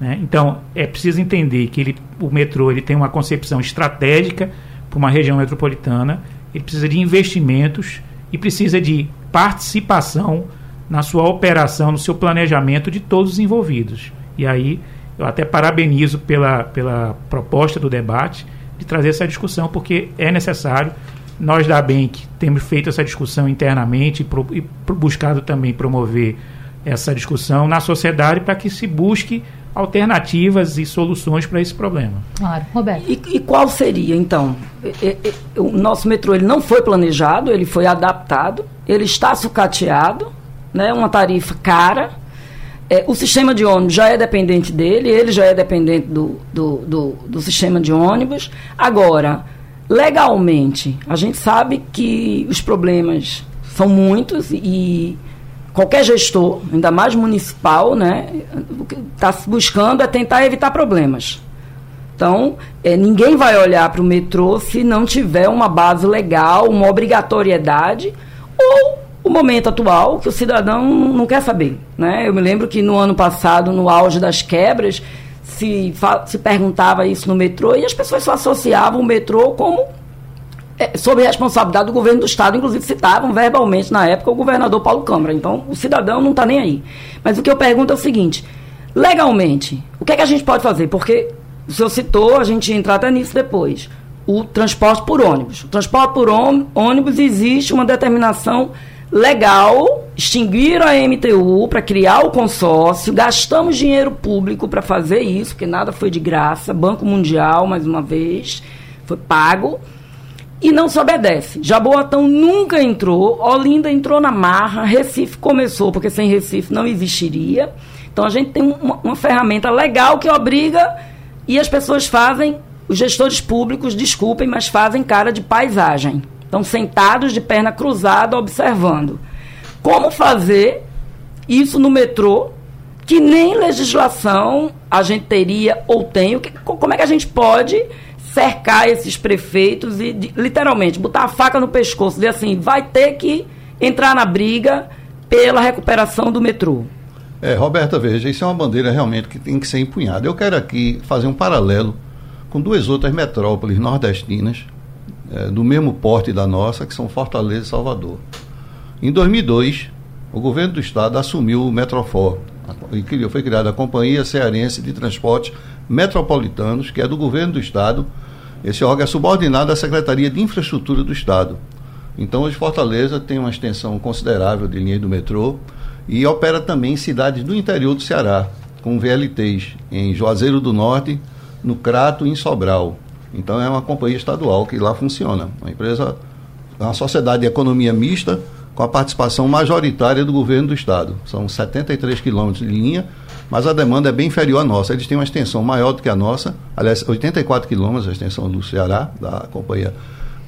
Né? 0.00 0.16
Então, 0.22 0.58
é 0.76 0.86
preciso 0.86 1.20
entender 1.20 1.66
que 1.66 1.80
ele, 1.80 1.96
o 2.20 2.30
metrô 2.30 2.70
ele 2.70 2.82
tem 2.82 2.94
uma 2.94 3.08
concepção 3.08 3.58
estratégica 3.58 4.48
para 4.88 4.98
uma 4.98 5.10
região 5.10 5.36
metropolitana, 5.36 6.22
ele 6.54 6.64
precisa 6.64 6.88
de 6.88 6.98
investimentos 6.98 8.00
e 8.32 8.38
precisa 8.38 8.80
de 8.80 9.08
participação 9.30 10.46
na 10.88 11.02
sua 11.02 11.28
operação, 11.28 11.92
no 11.92 11.98
seu 11.98 12.14
planejamento 12.14 12.90
de 12.90 13.00
todos 13.00 13.32
os 13.32 13.38
envolvidos. 13.38 14.12
E 14.36 14.46
aí, 14.46 14.80
eu 15.18 15.26
até 15.26 15.44
parabenizo 15.44 16.18
pela, 16.18 16.64
pela 16.64 17.16
proposta 17.28 17.78
do 17.78 17.90
debate 17.90 18.46
de 18.78 18.86
trazer 18.86 19.08
essa 19.10 19.26
discussão, 19.26 19.68
porque 19.68 20.08
é 20.16 20.30
necessário. 20.30 20.92
Nós 21.38 21.66
da 21.66 21.80
Bank 21.82 22.26
temos 22.38 22.62
feito 22.62 22.88
essa 22.88 23.04
discussão 23.04 23.48
internamente 23.48 24.22
e, 24.22 24.24
pro, 24.24 24.46
e 24.52 24.60
buscado 24.92 25.40
também 25.42 25.72
promover 25.72 26.36
essa 26.84 27.14
discussão 27.14 27.68
na 27.68 27.80
sociedade 27.80 28.40
para 28.40 28.54
que 28.54 28.70
se 28.70 28.86
busque 28.86 29.42
alternativas 29.78 30.76
e 30.76 30.84
soluções 30.84 31.46
para 31.46 31.60
esse 31.60 31.72
problema. 31.72 32.14
Claro, 32.34 32.66
Roberto. 32.74 33.04
E, 33.08 33.36
e 33.36 33.38
qual 33.38 33.68
seria, 33.68 34.16
então? 34.16 34.56
E, 34.82 35.16
e, 35.24 35.60
o 35.60 35.70
nosso 35.70 36.08
metrô 36.08 36.34
ele 36.34 36.44
não 36.44 36.60
foi 36.60 36.82
planejado, 36.82 37.52
ele 37.52 37.64
foi 37.64 37.86
adaptado, 37.86 38.64
ele 38.88 39.04
está 39.04 39.36
sucateado, 39.36 40.32
né, 40.74 40.92
uma 40.92 41.08
tarifa 41.08 41.54
cara. 41.62 42.10
É, 42.90 43.04
o 43.06 43.14
sistema 43.14 43.54
de 43.54 43.64
ônibus 43.64 43.94
já 43.94 44.08
é 44.08 44.16
dependente 44.16 44.72
dele, 44.72 45.10
ele 45.10 45.30
já 45.30 45.44
é 45.44 45.54
dependente 45.54 46.08
do, 46.08 46.40
do, 46.52 46.78
do, 46.78 47.16
do 47.28 47.40
sistema 47.40 47.80
de 47.80 47.92
ônibus. 47.92 48.50
Agora, 48.76 49.44
legalmente, 49.88 50.98
a 51.06 51.14
gente 51.14 51.36
sabe 51.36 51.84
que 51.92 52.48
os 52.50 52.60
problemas 52.60 53.44
são 53.76 53.88
muitos 53.88 54.50
e 54.50 55.16
qualquer 55.78 56.02
gestor, 56.02 56.60
ainda 56.72 56.90
mais 56.90 57.14
municipal, 57.14 57.94
né, 57.94 58.26
está 59.14 59.32
buscando 59.46 60.02
é 60.02 60.08
tentar 60.08 60.44
evitar 60.44 60.72
problemas. 60.72 61.40
Então, 62.16 62.56
é, 62.82 62.96
ninguém 62.96 63.36
vai 63.36 63.56
olhar 63.56 63.88
para 63.92 64.00
o 64.00 64.04
metrô 64.04 64.58
se 64.58 64.82
não 64.82 65.04
tiver 65.04 65.48
uma 65.48 65.68
base 65.68 66.04
legal, 66.04 66.68
uma 66.68 66.88
obrigatoriedade, 66.88 68.12
ou 68.58 68.98
o 69.22 69.30
momento 69.30 69.68
atual, 69.68 70.18
que 70.18 70.28
o 70.28 70.32
cidadão 70.32 70.82
não 70.82 71.26
quer 71.26 71.42
saber. 71.42 71.78
Né? 71.96 72.26
Eu 72.26 72.34
me 72.34 72.40
lembro 72.40 72.66
que 72.66 72.82
no 72.82 72.96
ano 72.96 73.14
passado, 73.14 73.70
no 73.70 73.88
auge 73.88 74.18
das 74.18 74.42
quebras, 74.42 75.00
se, 75.44 75.94
se 76.26 76.38
perguntava 76.38 77.06
isso 77.06 77.28
no 77.28 77.36
metrô 77.36 77.76
e 77.76 77.84
as 77.84 77.94
pessoas 77.94 78.24
só 78.24 78.32
associavam 78.32 79.00
o 79.00 79.04
metrô 79.04 79.52
como 79.52 79.86
é, 80.78 80.96
sob 80.96 81.20
responsabilidade 81.22 81.86
do 81.86 81.92
governo 81.92 82.20
do 82.20 82.26
Estado, 82.26 82.56
inclusive 82.56 82.84
citavam 82.84 83.32
verbalmente 83.32 83.92
na 83.92 84.06
época 84.06 84.30
o 84.30 84.34
governador 84.34 84.80
Paulo 84.80 85.02
Câmara. 85.02 85.34
Então, 85.34 85.64
o 85.68 85.74
cidadão 85.74 86.20
não 86.20 86.30
está 86.30 86.46
nem 86.46 86.60
aí. 86.60 86.82
Mas 87.24 87.36
o 87.36 87.42
que 87.42 87.50
eu 87.50 87.56
pergunto 87.56 87.92
é 87.92 87.96
o 87.96 87.98
seguinte: 87.98 88.44
legalmente, 88.94 89.82
o 89.98 90.04
que 90.04 90.12
é 90.12 90.16
que 90.16 90.22
a 90.22 90.26
gente 90.26 90.44
pode 90.44 90.62
fazer? 90.62 90.86
Porque 90.86 91.28
o 91.66 91.72
senhor 91.72 91.88
citou, 91.88 92.36
a 92.36 92.44
gente 92.44 92.72
entrar 92.72 92.94
até 92.94 93.10
nisso 93.10 93.34
depois. 93.34 93.90
O 94.24 94.44
transporte 94.44 95.04
por 95.04 95.20
ônibus. 95.20 95.64
O 95.64 95.68
transporte 95.68 96.14
por 96.14 96.28
ônibus 96.28 97.18
existe 97.18 97.72
uma 97.72 97.84
determinação 97.84 98.70
legal, 99.10 100.06
extinguiram 100.14 100.86
a 100.86 100.92
MTU 100.92 101.66
para 101.66 101.80
criar 101.80 102.20
o 102.20 102.30
consórcio, 102.30 103.12
gastamos 103.12 103.76
dinheiro 103.76 104.10
público 104.10 104.68
para 104.68 104.82
fazer 104.82 105.20
isso, 105.20 105.52
porque 105.52 105.66
nada 105.66 105.92
foi 105.92 106.10
de 106.10 106.20
graça, 106.20 106.74
Banco 106.74 107.06
Mundial, 107.06 107.66
mais 107.66 107.86
uma 107.86 108.02
vez, 108.02 108.62
foi 109.06 109.16
pago 109.16 109.80
e 110.60 110.72
não 110.72 110.88
se 110.88 110.98
obedece. 110.98 111.60
Jaboatão 111.62 112.26
nunca 112.26 112.82
entrou, 112.82 113.40
Olinda 113.40 113.90
entrou 113.90 114.20
na 114.20 114.32
marra, 114.32 114.84
Recife 114.84 115.38
começou, 115.38 115.92
porque 115.92 116.10
sem 116.10 116.28
Recife 116.28 116.72
não 116.72 116.86
existiria. 116.86 117.72
Então 118.12 118.24
a 118.24 118.28
gente 118.28 118.50
tem 118.50 118.62
uma, 118.62 118.98
uma 119.02 119.16
ferramenta 119.16 119.70
legal 119.70 120.18
que 120.18 120.28
obriga 120.28 120.96
e 121.46 121.58
as 121.58 121.68
pessoas 121.68 122.06
fazem, 122.06 122.58
os 122.88 122.98
gestores 122.98 123.40
públicos, 123.40 123.94
desculpem, 123.94 124.48
mas 124.48 124.66
fazem 124.66 125.02
cara 125.02 125.32
de 125.32 125.40
paisagem. 125.40 126.22
Estão 126.42 126.64
sentados 126.64 127.32
de 127.32 127.40
perna 127.40 127.70
cruzada 127.70 128.36
observando. 128.36 129.20
Como 129.82 130.10
fazer 130.10 130.82
isso 131.48 131.78
no 131.78 131.88
metrô 131.88 132.50
que 133.06 133.20
nem 133.20 133.56
legislação 133.56 134.70
a 134.90 135.02
gente 135.02 135.24
teria 135.26 135.82
ou 135.86 136.04
tem? 136.04 136.38
Como 136.64 136.92
é 136.92 136.96
que 136.96 137.02
a 137.02 137.06
gente 137.06 137.26
pode 137.26 137.82
cercar 138.32 138.88
esses 138.88 139.16
prefeitos 139.16 140.00
e, 140.00 140.12
de, 140.12 140.32
literalmente, 140.36 140.98
botar 140.98 141.24
a 141.24 141.28
faca 141.28 141.58
no 141.58 141.68
pescoço, 141.68 142.16
dizer 142.16 142.28
assim, 142.28 142.58
vai 142.58 142.82
ter 142.82 143.12
que 143.12 143.46
entrar 143.80 144.14
na 144.14 144.24
briga 144.24 144.88
pela 145.28 145.60
recuperação 145.60 146.30
do 146.30 146.40
metrô. 146.40 146.84
É, 147.40 147.54
Roberta, 147.54 147.98
veja, 147.98 148.28
isso 148.28 148.42
é 148.42 148.46
uma 148.46 148.54
bandeira 148.54 148.90
realmente 148.90 149.28
que 149.28 149.38
tem 149.38 149.60
que 149.60 149.66
ser 149.66 149.78
empunhada. 149.78 150.26
Eu 150.26 150.34
quero 150.34 150.56
aqui 150.56 151.00
fazer 151.04 151.26
um 151.26 151.32
paralelo 151.32 151.96
com 152.50 152.60
duas 152.60 152.88
outras 152.88 153.12
metrópoles 153.12 153.78
nordestinas, 153.78 154.64
é, 155.30 155.46
do 155.48 155.62
mesmo 155.62 155.94
porte 155.94 156.32
da 156.32 156.46
nossa, 156.46 156.86
que 156.86 156.94
são 156.94 157.08
Fortaleza 157.08 157.62
e 157.62 157.68
Salvador. 157.68 158.18
Em 159.00 159.12
2002, 159.12 159.90
o 160.32 160.40
governo 160.40 160.74
do 160.74 160.80
estado 160.80 161.16
assumiu 161.18 161.64
o 161.64 161.72
Metrofor, 161.72 162.38
e 162.92 163.28
foi 163.28 163.42
criada 163.42 163.70
a 163.70 163.72
Companhia 163.72 164.24
Cearense 164.24 164.82
de 164.82 164.92
Transportes 164.92 165.52
Metropolitanos, 165.88 166.90
que 166.90 167.00
é 167.00 167.08
do 167.08 167.16
governo 167.16 167.54
do 167.54 167.60
estado. 167.60 168.06
Esse 168.62 168.84
órgão 168.84 169.04
é 169.04 169.06
subordinado 169.06 169.72
à 169.72 169.76
Secretaria 169.76 170.28
de 170.28 170.40
Infraestrutura 170.40 171.02
do 171.02 171.12
Estado. 171.12 171.56
Então, 172.16 172.42
hoje 172.42 172.56
Fortaleza 172.56 173.20
tem 173.20 173.38
uma 173.38 173.50
extensão 173.50 173.98
considerável 173.98 174.66
de 174.66 174.78
linha 174.78 174.98
do 174.98 175.08
metrô 175.08 175.56
e 176.08 176.26
opera 176.26 176.60
também 176.60 176.94
em 176.94 176.96
cidades 176.96 177.44
do 177.44 177.54
interior 177.54 177.94
do 177.94 178.02
Ceará, 178.02 178.48
com 178.82 178.98
VLTs, 178.98 179.76
em 179.90 180.14
Juazeiro 180.14 180.60
do 180.60 180.72
Norte, 180.72 181.20
no 181.62 181.76
Crato 181.76 182.26
e 182.26 182.30
em 182.30 182.34
Sobral. 182.34 182.98
Então, 183.32 183.60
é 183.60 183.68
uma 183.68 183.82
companhia 183.82 184.16
estadual 184.16 184.66
que 184.66 184.78
lá 184.78 184.94
funciona. 184.94 185.48
Uma 185.60 185.70
empresa, 185.70 186.16
uma 186.78 186.94
sociedade 186.94 187.42
de 187.42 187.46
economia 187.46 187.92
mista 187.92 188.40
com 188.74 188.82
a 188.82 188.88
participação 188.88 189.46
majoritária 189.46 190.24
do 190.24 190.32
governo 190.32 190.68
do 190.68 190.74
Estado. 190.74 191.16
São 191.24 191.48
73 191.48 192.20
quilômetros 192.20 192.66
de 192.66 192.72
linha 192.72 193.06
mas 193.50 193.66
a 193.66 193.72
demanda 193.72 194.10
é 194.10 194.12
bem 194.12 194.26
inferior 194.26 194.60
à 194.60 194.64
nossa. 194.64 194.92
Eles 194.92 195.06
têm 195.06 195.16
uma 195.16 195.24
extensão 195.24 195.62
maior 195.62 195.92
do 195.92 196.02
que 196.02 196.08
a 196.08 196.16
nossa, 196.16 196.54
aliás, 196.76 197.06
84 197.06 197.68
quilômetros 197.68 198.08
a 198.08 198.12
extensão 198.12 198.50
do 198.50 198.62
Ceará, 198.62 199.10
da 199.20 199.46
Companhia 199.50 199.94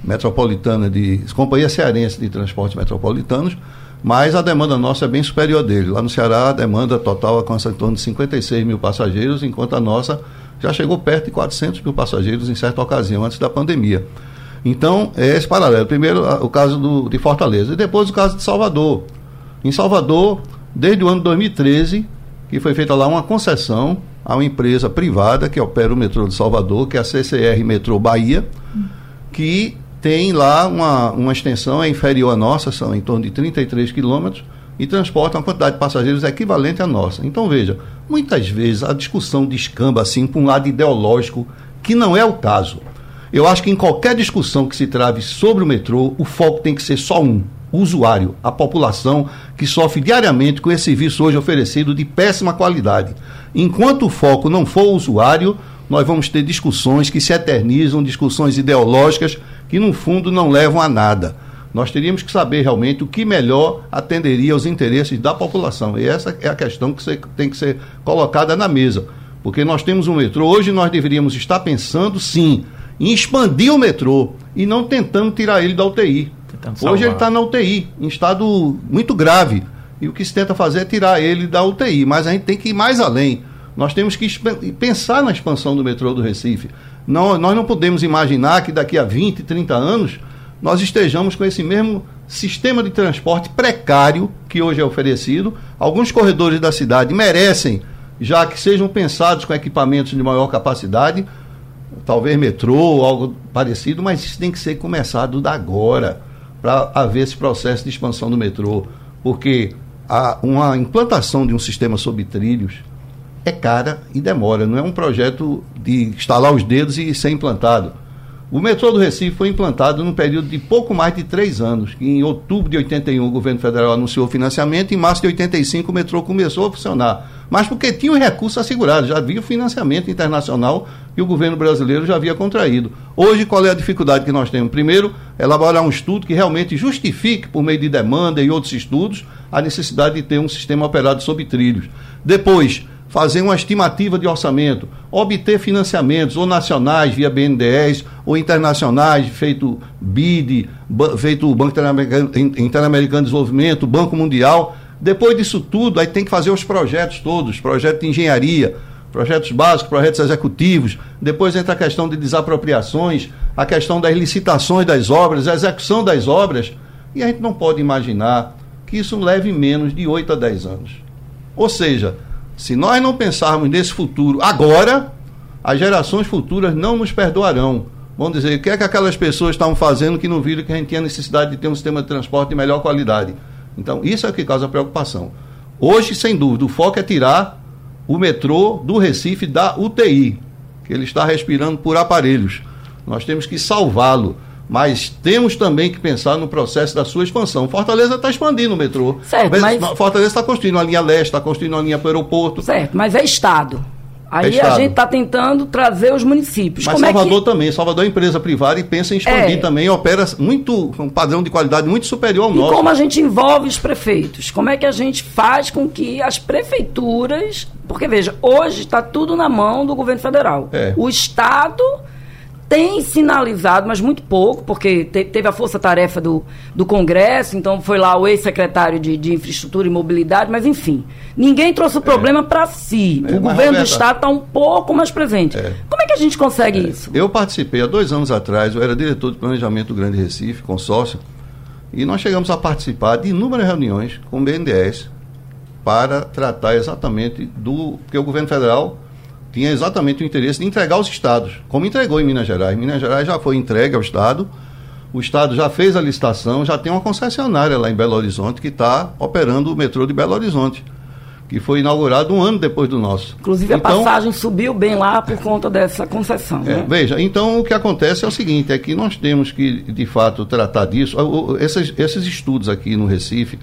Metropolitana 0.05 0.89
de. 0.89 1.19
Companhia 1.35 1.69
Cearense 1.69 2.19
de 2.19 2.29
Transportes 2.29 2.77
Metropolitanos, 2.77 3.57
mas 4.03 4.35
a 4.35 4.43
demanda 4.43 4.79
nossa 4.79 5.05
é 5.05 5.09
bem 5.09 5.23
superior 5.23 5.63
dele. 5.63 5.91
Lá 5.91 6.03
no 6.03 6.09
Ceará, 6.09 6.51
a 6.51 6.53
demanda 6.53 6.99
total 6.99 7.37
alcança 7.37 7.71
em 7.71 7.75
torno 7.75 7.95
de 7.95 8.01
56 8.03 8.65
mil 8.67 8.79
passageiros, 8.79 9.43
enquanto 9.43 9.77
a 9.77 9.81
nossa 9.81 10.21
já 10.59 10.73
chegou 10.73 10.99
perto 10.99 11.27
de 11.27 11.31
400 11.31 11.81
mil 11.81 11.93
passageiros 11.95 12.49
em 12.49 12.55
certa 12.55 12.83
ocasião, 12.83 13.25
antes 13.25 13.39
da 13.39 13.49
pandemia. 13.49 14.07
Então, 14.65 15.11
é 15.17 15.37
esse 15.37 15.49
paralelo. 15.49 15.87
Primeiro, 15.87 16.23
o 16.45 16.51
caso 16.51 16.79
do, 16.79 17.09
de 17.09 17.19
Fortaleza, 17.19 17.73
e 17.73 17.77
depois 17.77 18.11
o 18.11 18.13
caso 18.13 18.37
de 18.37 18.43
Salvador. 18.43 19.05
Em 19.65 19.73
Salvador, 19.73 20.41
desde 20.75 21.03
o 21.03 21.09
ano 21.09 21.23
2013, 21.23 22.07
que 22.51 22.61
foi 22.61 22.75
feita 22.75 22.95
lá 22.95 23.07
uma 23.07 23.23
concessão 23.23 23.99
a 24.25 24.35
uma 24.35 24.45
empresa 24.45 24.91
privada 24.91 25.49
que 25.49 25.61
opera 25.61 25.95
o 25.95 25.97
metrô 25.97 26.27
de 26.27 26.35
Salvador, 26.35 26.89
que 26.89 26.97
é 26.97 27.01
a 27.01 27.05
CCR 27.05 27.65
Metrô 27.65 27.99
Bahia, 27.99 28.47
que 29.33 29.77
tem 30.01 30.33
lá 30.33 30.67
uma, 30.67 31.13
uma 31.13 31.33
extensão 31.33 31.83
é 31.83 31.89
inferior 31.89 32.33
à 32.33 32.37
nossa, 32.37 32.73
são 32.73 32.95
em 32.95 33.01
torno 33.01 33.25
de 33.25 33.31
33 33.31 33.93
quilômetros, 33.93 34.45
e 34.79 34.87
transporta 34.87 35.37
uma 35.37 35.45
quantidade 35.45 35.75
de 35.75 35.79
passageiros 35.79 36.25
equivalente 36.25 36.83
à 36.83 36.87
nossa. 36.87 37.25
Então, 37.27 37.49
veja, 37.49 37.79
muitas 38.09 38.49
vezes 38.49 38.83
a 38.83 38.95
discussão 38.95 39.45
descamba 39.45 40.01
assim 40.01 40.27
para 40.27 40.41
um 40.41 40.47
lado 40.47 40.69
ideológico, 40.69 41.47
que 41.83 41.95
não 41.95 42.17
é 42.17 42.25
o 42.25 42.33
caso. 42.33 42.81
Eu 43.33 43.47
acho 43.47 43.63
que 43.63 43.71
em 43.71 43.77
qualquer 43.77 44.17
discussão 44.17 44.67
que 44.67 44.75
se 44.75 44.87
trave 44.87 45.21
sobre 45.21 45.63
o 45.63 45.67
metrô, 45.67 46.15
o 46.19 46.25
foco 46.25 46.61
tem 46.61 46.75
que 46.75 46.83
ser 46.83 46.97
só 46.97 47.23
um: 47.23 47.45
usuário, 47.73 48.35
a 48.43 48.51
população 48.51 49.29
que 49.57 49.67
sofre 49.67 50.01
diariamente 50.01 50.61
com 50.61 50.71
esse 50.71 50.85
serviço 50.85 51.25
hoje 51.25 51.37
oferecido 51.37 51.95
de 51.95 52.05
péssima 52.05 52.53
qualidade. 52.53 53.15
Enquanto 53.55 54.07
o 54.07 54.11
foco 54.11 54.49
não 54.49 54.67
for 54.67 54.85
o 54.85 54.95
usuário, 54.95 55.57
nós 55.89 56.07
vamos 56.07 56.29
ter 56.29 56.43
discussões 56.43 57.11
que 57.11 57.21
se 57.21 57.33
eternizam, 57.33 58.03
discussões 58.03 58.57
ideológicas 58.57 59.39
que 59.69 59.79
no 59.79 59.93
fundo 59.93 60.31
não 60.31 60.49
levam 60.49 60.81
a 60.81 60.89
nada. 60.89 61.37
Nós 61.73 61.91
teríamos 61.91 62.23
que 62.23 62.33
saber 62.33 62.63
realmente 62.63 63.05
o 63.05 63.07
que 63.07 63.25
melhor 63.25 63.85
atenderia 63.91 64.53
aos 64.53 64.67
interesses 64.67 65.19
da 65.19 65.33
população. 65.33 65.97
E 65.99 66.07
essa 66.07 66.37
é 66.41 66.49
a 66.49 66.55
questão 66.55 66.93
que 66.93 67.17
tem 67.37 67.49
que 67.49 67.57
ser 67.57 67.79
colocada 68.05 68.57
na 68.57 68.67
mesa. 68.67 69.07
Porque 69.43 69.65
nós 69.65 69.83
temos 69.83 70.09
um 70.09 70.17
metrô, 70.17 70.49
hoje 70.49 70.73
nós 70.73 70.91
deveríamos 70.91 71.35
estar 71.35 71.61
pensando, 71.61 72.19
sim, 72.21 72.65
em 72.99 73.13
expandir 73.13 73.73
o 73.73 73.79
metrô 73.79 74.33
e 74.55 74.67
não 74.67 74.85
tentando 74.85 75.31
tirar 75.31 75.63
ele 75.63 75.75
da 75.75 75.85
UTI. 75.85 76.33
Hoje 76.83 77.05
ele 77.05 77.15
está 77.15 77.31
na 77.31 77.41
UTI, 77.41 77.89
em 77.99 78.07
estado 78.07 78.79
muito 78.89 79.15
grave. 79.15 79.63
E 80.01 80.09
o 80.09 80.13
que 80.13 80.25
se 80.25 80.33
tenta 80.33 80.55
fazer 80.55 80.81
é 80.81 80.85
tirar 80.85 81.21
ele 81.21 81.47
da 81.47 81.63
UTI. 81.63 82.05
Mas 82.05 82.27
a 82.27 82.33
gente 82.33 82.43
tem 82.43 82.57
que 82.57 82.71
ir 82.71 82.75
mais 82.75 83.01
além. 83.01 83.43
Nós 83.77 83.95
temos 83.95 84.17
que 84.17 84.29
pensar 84.79 85.23
na 85.23 85.31
expansão 85.31 85.77
do 85.77 85.85
metrô 85.85 86.13
do 86.13 86.23
Recife. 86.23 86.69
Não, 87.07 87.39
nós 87.39 87.55
não 87.55 87.65
podemos 87.65 88.03
imaginar 88.03 88.63
que 88.63 88.73
daqui 88.73 88.99
a 88.99 89.05
20, 89.05 89.43
30 89.43 89.75
anos 89.75 90.21
nós 90.61 90.81
estejamos 90.81 91.35
com 91.35 91.45
esse 91.45 91.63
mesmo 91.63 92.05
sistema 92.29 92.83
de 92.83 92.91
transporte 92.91 93.49
precário 93.49 94.31
que 94.49 94.61
hoje 94.61 94.81
é 94.81 94.85
oferecido. 94.85 95.55
Alguns 95.79 96.13
corredores 96.13 96.61
da 96.61 96.71
cidade 96.71 97.15
merecem, 97.15 97.83
já 98.21 98.47
que 98.47 98.61
sejam 98.61 98.87
pensados 98.87 99.45
com 99.45 99.55
equipamentos 99.55 100.13
de 100.13 100.23
maior 100.23 100.49
capacidade, 100.49 101.25
talvez 102.05 102.37
metrô 102.37 102.77
ou 102.77 103.05
algo 103.05 103.35
parecido, 103.53 104.03
mas 104.03 104.25
isso 104.25 104.39
tem 104.39 104.53
que 104.53 104.59
ser 104.59 104.77
começado 104.77 105.41
da 105.41 105.53
agora 105.53 106.21
para 106.61 106.91
haver 106.95 107.23
esse 107.23 107.37
processo 107.37 107.85
de 107.85 107.91
expansão 107.91 108.31
do 108.31 108.37
metrô, 108.37 108.87
porque 109.23 109.75
a, 110.09 110.39
uma 110.43 110.77
implantação 110.77 111.47
de 111.47 111.55
um 111.55 111.59
sistema 111.59 111.97
sob 111.97 112.25
trilhos 112.25 112.79
é 113.45 113.53
cara 113.53 114.03
e 114.15 114.21
demora, 114.21 114.67
não 114.67 114.77
é 114.77 114.83
um 114.83 114.93
projeto 114.93 115.65
de 115.83 116.05
instalar 116.05 116.53
os 116.53 116.63
dedos 116.63 116.99
e 116.99 117.15
ser 117.15 117.31
implantado. 117.31 117.93
O 118.51 118.59
metrô 118.59 118.91
do 118.91 118.99
Recife 118.99 119.37
foi 119.37 119.49
implantado 119.49 120.03
num 120.03 120.13
período 120.13 120.49
de 120.49 120.59
pouco 120.59 120.93
mais 120.93 121.15
de 121.15 121.23
três 121.23 121.61
anos. 121.61 121.97
Em 122.01 122.25
outubro 122.25 122.69
de 122.69 122.77
81, 122.79 123.25
o 123.25 123.31
governo 123.31 123.61
federal 123.61 123.93
anunciou 123.93 124.27
o 124.27 124.29
financiamento, 124.29 124.93
em 124.93 124.97
março 124.97 125.23
de 125.23 125.29
85, 125.29 125.89
o 125.89 125.95
metrô 125.95 126.21
começou 126.25 126.67
a 126.67 126.73
funcionar. 126.73 127.31
Mas 127.49 127.69
porque 127.69 127.93
tinha 127.93 128.11
o 128.11 128.19
recurso 128.19 128.59
assegurado, 128.59 129.07
já 129.07 129.19
havia 129.19 129.39
o 129.39 129.43
financiamento 129.43 130.11
internacional 130.11 130.89
que 131.15 131.23
o 131.23 131.27
governo 131.27 131.57
brasileiro 131.57 132.07
já 132.07 132.17
havia 132.17 132.35
contraído. 132.35 132.93
Hoje, 133.17 133.45
qual 133.45 133.65
é 133.67 133.71
a 133.71 133.75
dificuldade 133.75 134.25
que 134.25 134.33
nós 134.33 134.51
temos? 134.51 134.71
Primeiro, 134.71 135.15
elaborar 135.39 135.83
um 135.83 135.89
estudo 135.89 136.27
que 136.27 136.35
realmente 136.35 136.77
justifique, 136.77 137.49
por 137.49 137.63
meio 137.63 137.79
de 137.79 137.89
demanda 137.89 138.43
e 138.43 138.51
outros 138.51 138.73
estudos, 138.73 139.25
a 139.51 139.61
necessidade 139.61 140.15
de 140.15 140.23
ter 140.23 140.39
um 140.39 140.49
sistema 140.49 140.87
operado 140.87 141.23
sob 141.23 141.45
trilhos. 141.45 141.89
Depois, 142.25 142.85
fazer 143.09 143.43
uma 143.43 143.57
estimativa 143.57 144.17
de 144.17 144.29
orçamento, 144.29 144.89
obter 145.11 145.59
financiamentos, 145.59 146.37
ou 146.37 146.47
nacionais 146.47 147.13
via 147.13 147.29
BNDES, 147.29 148.05
ou 148.25 148.37
internacionais, 148.37 149.27
feito 149.29 149.81
BID, 150.01 150.69
feito 151.19 151.53
Banco 151.53 151.73
Interamericano 152.57 153.23
de 153.23 153.25
Desenvolvimento, 153.25 153.87
Banco 153.87 154.15
Mundial. 154.15 154.77
Depois 155.01 155.37
disso 155.37 155.61
tudo, 155.61 155.99
aí 155.99 156.07
tem 156.07 156.25
que 156.25 156.31
fazer 156.31 156.51
os 156.51 156.63
projetos 156.63 157.19
todos, 157.19 157.59
projeto 157.59 158.03
de 158.03 158.07
engenharia, 158.07 158.77
projetos 159.11 159.53
básicos, 159.53 159.89
projetos 159.89 160.21
executivos. 160.21 160.99
Depois 161.21 161.57
entra 161.57 161.73
a 161.73 161.77
questão 161.77 162.09
de 162.09 162.17
desapropriações, 162.17 163.31
a 163.57 163.67
questão 163.67 164.01
das 164.01 164.17
licitações 164.17 164.87
das 164.87 165.11
obras, 165.11 165.49
a 165.49 165.55
execução 165.55 166.05
das 166.05 166.29
obras. 166.29 166.73
E 167.15 167.23
a 167.23 167.27
gente 167.27 167.41
não 167.41 167.53
pode 167.53 167.81
imaginar 167.81 168.57
que 168.87 168.99
isso 168.99 169.19
leve 169.19 169.53
menos 169.53 169.95
de 169.95 170.07
8 170.07 170.33
a 170.33 170.37
10 170.37 170.67
anos. 170.67 170.91
Ou 171.57 171.69
seja, 171.69 172.17
se 172.57 172.77
nós 172.77 173.03
não 173.03 173.17
pensarmos 173.17 173.69
nesse 173.69 173.93
futuro 173.93 174.41
agora, 174.43 175.13
as 175.63 175.79
gerações 175.79 176.27
futuras 176.27 176.75
não 176.75 176.97
nos 176.97 177.13
perdoarão. 177.13 177.87
Vão 178.17 178.31
dizer, 178.31 178.59
o 178.59 178.63
que 178.63 178.71
é 178.71 178.77
que 178.77 178.85
aquelas 178.85 179.17
pessoas 179.17 179.53
estavam 179.53 179.75
fazendo 179.75 180.19
que 180.19 180.29
não 180.29 180.43
viram 180.43 180.63
que 180.63 180.73
a 180.73 180.77
gente 180.77 180.89
tinha 180.89 181.01
necessidade 181.01 181.53
de 181.53 181.57
ter 181.57 181.69
um 181.69 181.75
sistema 181.75 182.03
de 182.03 182.09
transporte 182.09 182.51
de 182.51 182.55
melhor 182.55 182.81
qualidade? 182.81 183.35
Então, 183.79 184.01
isso 184.05 184.27
é 184.27 184.31
o 184.31 184.33
que 184.33 184.45
causa 184.45 184.69
preocupação. 184.69 185.33
Hoje, 185.79 186.15
sem 186.15 186.37
dúvida, 186.37 186.65
o 186.65 186.69
foco 186.69 186.99
é 186.99 187.03
tirar 187.03 187.60
o 188.11 188.19
metrô 188.19 188.83
do 188.85 188.99
Recife 188.99 189.47
da 189.47 189.79
UTI, 189.79 190.37
que 190.85 190.93
ele 190.93 191.05
está 191.05 191.25
respirando 191.25 191.79
por 191.79 191.97
aparelhos. 191.97 192.61
Nós 193.07 193.25
temos 193.25 193.47
que 193.47 193.57
salvá-lo 193.57 194.37
mas 194.69 195.09
temos 195.09 195.57
também 195.57 195.91
que 195.91 195.99
pensar 195.99 196.37
no 196.37 196.47
processo 196.47 196.95
da 196.95 197.05
sua 197.05 197.25
expansão. 197.25 197.69
Fortaleza 197.69 198.15
está 198.15 198.31
expandindo 198.31 198.75
o 198.75 198.77
metrô. 198.77 199.19
Certo, 199.25 199.61
mas... 199.61 199.85
Fortaleza 199.97 200.29
está 200.29 200.45
construindo 200.45 200.77
uma 200.77 200.85
linha 200.85 201.01
leste, 201.01 201.25
está 201.25 201.41
construindo 201.41 201.73
uma 201.73 201.83
linha 201.83 201.99
para 201.99 202.07
o 202.07 202.11
aeroporto. 202.11 202.63
Certo, 202.63 202.97
mas 202.97 203.17
é 203.17 203.25
Estado. 203.25 203.85
Aí 204.31 204.59
é 204.59 204.65
a 204.65 204.71
gente 204.77 204.91
está 204.91 205.07
tentando 205.07 205.67
trazer 205.67 206.15
os 206.15 206.23
municípios. 206.23 206.87
Mas 206.87 206.95
Como 206.95 207.05
Salvador 207.05 207.33
é 207.33 207.41
que... 207.41 207.45
também. 207.45 207.73
Salvador 207.73 208.05
é 208.05 208.09
empresa 208.09 208.39
privada 208.39 208.79
e 208.79 208.85
pensa 208.85 209.13
em 209.15 209.19
expandir 209.19 209.57
é... 209.59 209.61
também. 209.61 209.89
Opera 209.89 210.25
muito, 210.39 210.95
um 210.99 211.09
padrão 211.09 211.43
de 211.43 211.51
qualidade 211.51 211.89
muito 211.89 212.07
superior 212.07 212.45
ao 212.45 212.53
e 212.53 212.55
nosso. 212.55 212.75
como 212.75 212.89
a 212.89 212.95
gente 212.95 213.21
envolve 213.21 213.67
os 213.67 213.79
prefeitos? 213.79 214.51
Como 214.51 214.71
é 214.71 214.77
que 214.77 214.87
a 214.87 214.93
gente 214.93 215.25
faz 215.25 215.71
com 215.71 215.89
que 215.89 216.23
as 216.23 216.39
prefeituras... 216.39 217.67
Porque, 217.89 218.07
veja, 218.07 218.37
hoje 218.41 218.83
está 218.83 219.03
tudo 219.03 219.37
na 219.37 219.49
mão 219.49 219.85
do 219.85 219.97
governo 219.97 220.21
federal. 220.21 220.69
É. 220.73 220.95
O 220.97 221.09
Estado 221.09 221.83
tem 222.71 223.01
sinalizado, 223.01 223.89
mas 223.89 224.01
muito 224.01 224.23
pouco, 224.23 224.63
porque 224.63 225.05
te, 225.05 225.25
teve 225.25 225.49
a 225.49 225.51
força-tarefa 225.51 226.21
do, 226.21 226.45
do 226.73 226.87
Congresso, 226.87 227.57
então 227.57 227.81
foi 227.81 227.99
lá 227.99 228.17
o 228.17 228.29
ex-secretário 228.29 229.01
de, 229.01 229.17
de 229.17 229.35
Infraestrutura 229.35 229.89
e 229.89 229.91
Mobilidade, 229.91 230.53
mas 230.53 230.65
enfim, 230.65 231.05
ninguém 231.37 231.75
trouxe 231.75 231.99
o 231.99 232.01
problema 232.01 232.39
é. 232.39 232.43
para 232.45 232.69
si. 232.69 233.25
É, 233.27 233.35
o 233.35 233.41
governo 233.41 233.79
do 233.79 233.85
Estado 233.85 234.17
está 234.19 234.29
um 234.29 234.39
pouco 234.39 234.95
mais 234.95 235.11
presente. 235.11 235.59
É. 235.59 235.75
Como 235.91 236.01
é 236.01 236.07
que 236.07 236.13
a 236.13 236.17
gente 236.17 236.39
consegue 236.39 236.79
é. 236.79 236.83
isso? 236.83 237.11
Eu 237.13 237.29
participei 237.29 237.83
há 237.83 237.89
dois 237.89 238.13
anos 238.13 238.31
atrás, 238.31 238.73
eu 238.73 238.81
era 238.81 238.95
diretor 238.95 239.33
de 239.33 239.39
planejamento 239.39 239.89
do 239.89 239.95
Grande 239.95 240.17
Recife, 240.17 240.63
consórcio, 240.63 241.19
e 241.93 242.05
nós 242.05 242.21
chegamos 242.21 242.51
a 242.51 242.57
participar 242.57 243.17
de 243.17 243.31
inúmeras 243.31 243.67
reuniões 243.67 244.21
com 244.31 244.41
o 244.41 244.45
BNDES 244.45 245.11
para 245.85 246.21
tratar 246.21 246.77
exatamente 246.77 247.45
do. 247.57 247.99
Porque 248.05 248.17
o 248.17 248.23
governo 248.23 248.47
federal 248.47 248.97
tinha 249.53 249.71
exatamente 249.71 250.23
o 250.23 250.27
interesse 250.27 250.61
de 250.61 250.67
entregar 250.67 250.97
aos 250.97 251.09
estados, 251.09 251.61
como 251.69 251.87
entregou 251.87 252.21
em 252.21 252.25
Minas 252.25 252.47
Gerais. 252.47 252.77
Minas 252.79 253.01
Gerais 253.01 253.27
já 253.27 253.39
foi 253.39 253.57
entregue 253.57 253.95
ao 253.95 254.01
estado, 254.01 254.49
o 255.13 255.21
estado 255.21 255.57
já 255.57 255.69
fez 255.69 255.97
a 255.97 256.01
licitação, 256.01 256.65
já 256.65 256.79
tem 256.79 256.91
uma 256.93 257.01
concessionária 257.01 257.77
lá 257.77 257.91
em 257.91 257.95
Belo 257.95 258.15
Horizonte 258.15 258.61
que 258.61 258.69
está 258.69 259.11
operando 259.19 259.73
o 259.73 259.77
metrô 259.77 260.07
de 260.07 260.13
Belo 260.13 260.35
Horizonte, 260.35 260.85
que 261.49 261.59
foi 261.59 261.81
inaugurado 261.81 262.33
um 262.33 262.41
ano 262.41 262.61
depois 262.61 262.89
do 262.89 262.97
nosso. 262.97 263.37
Inclusive 263.41 263.75
então, 263.75 263.91
a 263.91 264.05
passagem 264.05 264.31
subiu 264.31 264.73
bem 264.73 264.95
lá 264.95 265.21
por 265.21 265.37
conta 265.39 265.69
dessa 265.69 266.07
concessão. 266.07 266.63
É, 266.63 266.77
né? 266.77 266.87
Veja, 266.89 267.21
então 267.21 267.59
o 267.59 267.65
que 267.65 267.75
acontece 267.75 268.25
é 268.25 268.29
o 268.29 268.31
seguinte, 268.31 268.71
é 268.71 268.79
que 268.79 268.95
nós 268.95 269.17
temos 269.17 269.51
que, 269.51 269.83
de 269.83 270.07
fato, 270.07 270.47
tratar 270.47 270.85
disso. 270.85 271.17
Esses, 271.59 271.93
esses 271.99 272.25
estudos 272.25 272.69
aqui 272.69 272.97
no 272.97 273.07
Recife, 273.07 273.59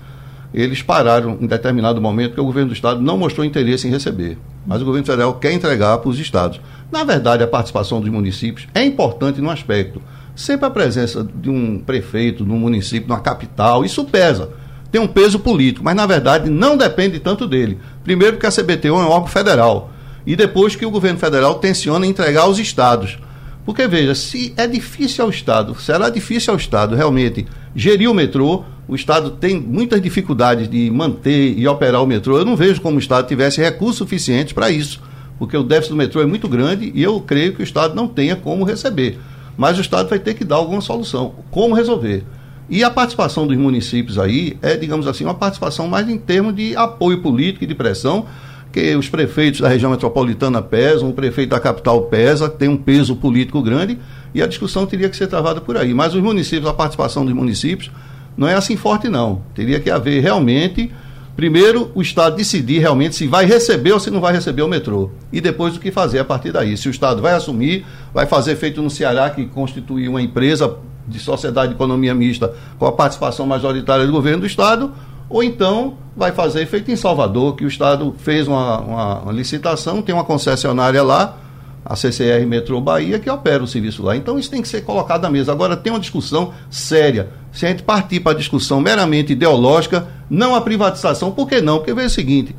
eles 0.62 0.82
pararam 0.82 1.38
em 1.40 1.46
determinado 1.46 2.02
momento 2.02 2.34
que 2.34 2.42
o 2.42 2.46
governo 2.46 2.70
do 2.70 2.74
estado 2.74 3.00
não 3.00 3.16
mostrou 3.16 3.46
interesse 3.46 3.88
em 3.88 3.92
receber. 3.92 4.40
Mas 4.66 4.82
o 4.82 4.86
governo 4.86 5.06
federal 5.06 5.36
quer 5.36 5.52
entregar 5.52 6.00
para 6.00 6.10
os 6.10 6.20
estados. 6.20 6.60
Na 6.92 7.04
verdade, 7.04 7.44
a 7.44 7.48
participação 7.48 8.02
dos 8.02 8.10
municípios 8.10 8.68
é 8.74 8.84
importante 8.84 9.40
no 9.40 9.52
aspecto. 9.52 10.02
Sempre 10.36 10.66
a 10.66 10.72
presença 10.72 11.24
de 11.24 11.48
um 11.48 11.78
prefeito 11.78 12.44
no 12.44 12.56
município, 12.56 13.08
numa 13.08 13.20
capital, 13.20 13.86
isso 13.86 14.04
pesa. 14.06 14.50
Tem 14.92 15.00
um 15.00 15.08
peso 15.08 15.38
político, 15.38 15.86
mas 15.86 15.96
na 15.96 16.08
verdade 16.08 16.50
não 16.50 16.76
depende 16.76 17.20
tanto 17.20 17.46
dele. 17.46 17.78
Primeiro, 18.04 18.38
porque 18.38 18.48
a 18.48 18.52
CBTU 18.52 18.88
é 18.88 18.92
um 18.94 19.10
órgão 19.10 19.28
federal. 19.28 19.92
E 20.26 20.36
depois 20.36 20.76
que 20.76 20.86
o 20.88 20.92
governo 20.92 21.20
federal 21.20 21.56
tenciona 21.56 22.08
entregar 22.08 22.42
aos 22.42 22.58
estados. 22.58 23.20
Porque, 23.68 23.86
veja, 23.86 24.16
se 24.16 24.54
é 24.56 24.66
difícil 24.66 25.26
ao 25.26 25.30
Estado, 25.30 25.76
será 25.76 26.10
difícil 26.10 26.54
ao 26.54 26.58
Estado 26.58 26.96
realmente 26.96 27.46
gerir 27.76 28.10
o 28.10 28.14
metrô, 28.14 28.64
o 28.88 28.96
Estado 28.96 29.32
tem 29.32 29.60
muitas 29.60 30.02
dificuldades 30.02 30.70
de 30.70 30.90
manter 30.90 31.54
e 31.60 31.68
operar 31.68 32.02
o 32.02 32.08
metrô. 32.08 32.38
Eu 32.38 32.46
não 32.46 32.56
vejo 32.56 32.80
como 32.80 32.96
o 32.96 33.00
Estado 33.00 33.28
tivesse 33.28 33.60
recursos 33.60 33.98
suficientes 33.98 34.54
para 34.54 34.72
isso, 34.72 35.02
porque 35.38 35.58
o 35.58 35.64
déficit 35.64 35.90
do 35.90 35.98
metrô 35.98 36.22
é 36.22 36.26
muito 36.26 36.48
grande 36.48 36.94
e 36.96 37.04
eu 37.04 37.20
creio 37.20 37.54
que 37.56 37.62
o 37.62 37.64
Estado 37.64 37.94
não 37.94 38.08
tenha 38.08 38.38
como 38.38 38.64
receber. 38.64 39.20
Mas 39.58 39.78
o 39.78 39.82
Estado 39.82 40.08
vai 40.08 40.20
ter 40.20 40.36
que 40.36 40.46
dar 40.46 40.56
alguma 40.56 40.80
solução. 40.80 41.36
Como 41.52 41.76
resolver? 41.76 42.24
E 42.70 42.86
a 42.86 42.90
participação 42.90 43.46
dos 43.46 43.58
municípios 43.58 44.18
aí 44.18 44.58
é, 44.62 44.78
digamos 44.78 45.08
assim, 45.08 45.26
uma 45.26 45.36
participação 45.36 45.90
mais 45.90 46.08
em 46.08 46.18
termos 46.18 46.56
de 46.56 46.74
apoio 46.78 47.22
político 47.22 47.66
e 47.66 47.68
de 47.68 47.76
pressão 47.76 48.28
que 48.72 48.96
os 48.96 49.10
prefeitos 49.10 49.62
da 49.62 49.68
região 49.68 49.92
metropolitana 49.92 50.62
pesam, 50.62 51.10
o 51.10 51.14
prefeito 51.14 51.50
da 51.50 51.60
capital 51.60 52.04
pesa, 52.04 52.50
tem 52.50 52.70
um 52.70 52.78
peso 52.78 53.16
político 53.16 53.62
grande 53.62 53.98
e 54.34 54.42
a 54.42 54.48
discussão 54.48 54.86
teria 54.86 55.10
que 55.10 55.18
ser 55.18 55.28
travada 55.28 55.62
por 55.62 55.78
aí. 55.78 55.94
Mas 55.94 56.14
os 56.14 56.22
municípios, 56.22 56.70
a 56.70 56.74
participação 56.74 57.26
dos 57.26 57.34
municípios 57.34 57.92
não 58.38 58.48
é 58.48 58.54
assim 58.54 58.78
forte, 58.78 59.10
não. 59.10 59.42
Teria 59.56 59.80
que 59.80 59.90
haver 59.90 60.22
realmente, 60.22 60.92
primeiro, 61.36 61.92
o 61.96 62.02
Estado 62.02 62.36
decidir 62.36 62.80
realmente 62.80 63.16
se 63.16 63.26
vai 63.26 63.46
receber 63.46 63.94
ou 63.94 64.00
se 64.00 64.12
não 64.12 64.22
vai 64.22 64.34
receber 64.34 64.62
o 64.62 64.68
metrô. 64.68 65.10
E 65.34 65.42
depois 65.42 65.76
o 65.76 65.80
que 65.80 65.92
fazer 65.92 66.20
a 66.20 66.26
partir 66.26 66.52
daí. 66.52 66.78
Se 66.78 66.88
o 66.88 66.92
Estado 66.92 67.22
vai 67.22 67.34
assumir, 67.34 67.86
vai 68.14 68.28
fazer 68.28 68.56
feito 68.56 68.82
no 68.82 68.90
Ceará, 68.90 69.30
que 69.30 69.46
constitui 69.46 70.08
uma 70.08 70.22
empresa 70.22 70.78
de 71.08 71.20
sociedade 71.20 71.70
de 71.70 71.76
economia 71.76 72.14
mista 72.14 72.54
com 72.78 72.86
a 72.86 72.92
participação 72.92 73.48
majoritária 73.48 74.06
do 74.06 74.12
governo 74.12 74.42
do 74.42 74.46
Estado, 74.46 74.92
ou 75.30 75.44
então 75.44 75.98
vai 76.16 76.32
fazer 76.32 76.66
feito 76.66 76.90
em 76.92 76.96
Salvador, 76.96 77.56
que 77.56 77.66
o 77.66 77.68
Estado 77.68 78.16
fez 78.18 78.48
uma, 78.48 78.80
uma, 78.80 79.20
uma, 79.20 79.32
licitação, 79.32 80.02
tem 80.02 80.16
uma 80.16 80.24
concessionária 80.24 81.04
lá, 81.04 81.38
a 81.86 81.96
CCR 81.96 82.46
Metrô 82.46 82.82
Bahia, 82.82 83.20
que 83.20 83.30
opera 83.30 83.64
o 83.64 83.68
serviço 83.68 84.04
lá. 84.04 84.16
Então 84.16 84.38
isso 84.38 84.50
tem 84.50 84.62
que 84.62 84.68
ser 84.68 84.82
colocado 84.82 85.22
na 85.22 85.30
mesa. 85.30 85.52
Agora 85.52 85.78
tem 85.78 85.92
uma 85.94 86.00
discussão 86.00 86.54
séria. 86.70 87.30
Se 87.52 87.66
a 87.66 87.70
gente 87.70 87.84
partir 87.84 88.20
para 88.20 88.34
a 88.34 88.36
discussão 88.36 88.82
meramente 88.82 89.34
ideológica, 89.34 90.08
não 90.30 90.56
a 90.56 90.62
privatização, 90.62 91.32
por 91.32 91.48
que 91.48 91.62
não? 91.62 91.78
Porque 91.78 91.94
veja 91.94 92.08
o 92.08 92.12
seguinte, 92.12 92.56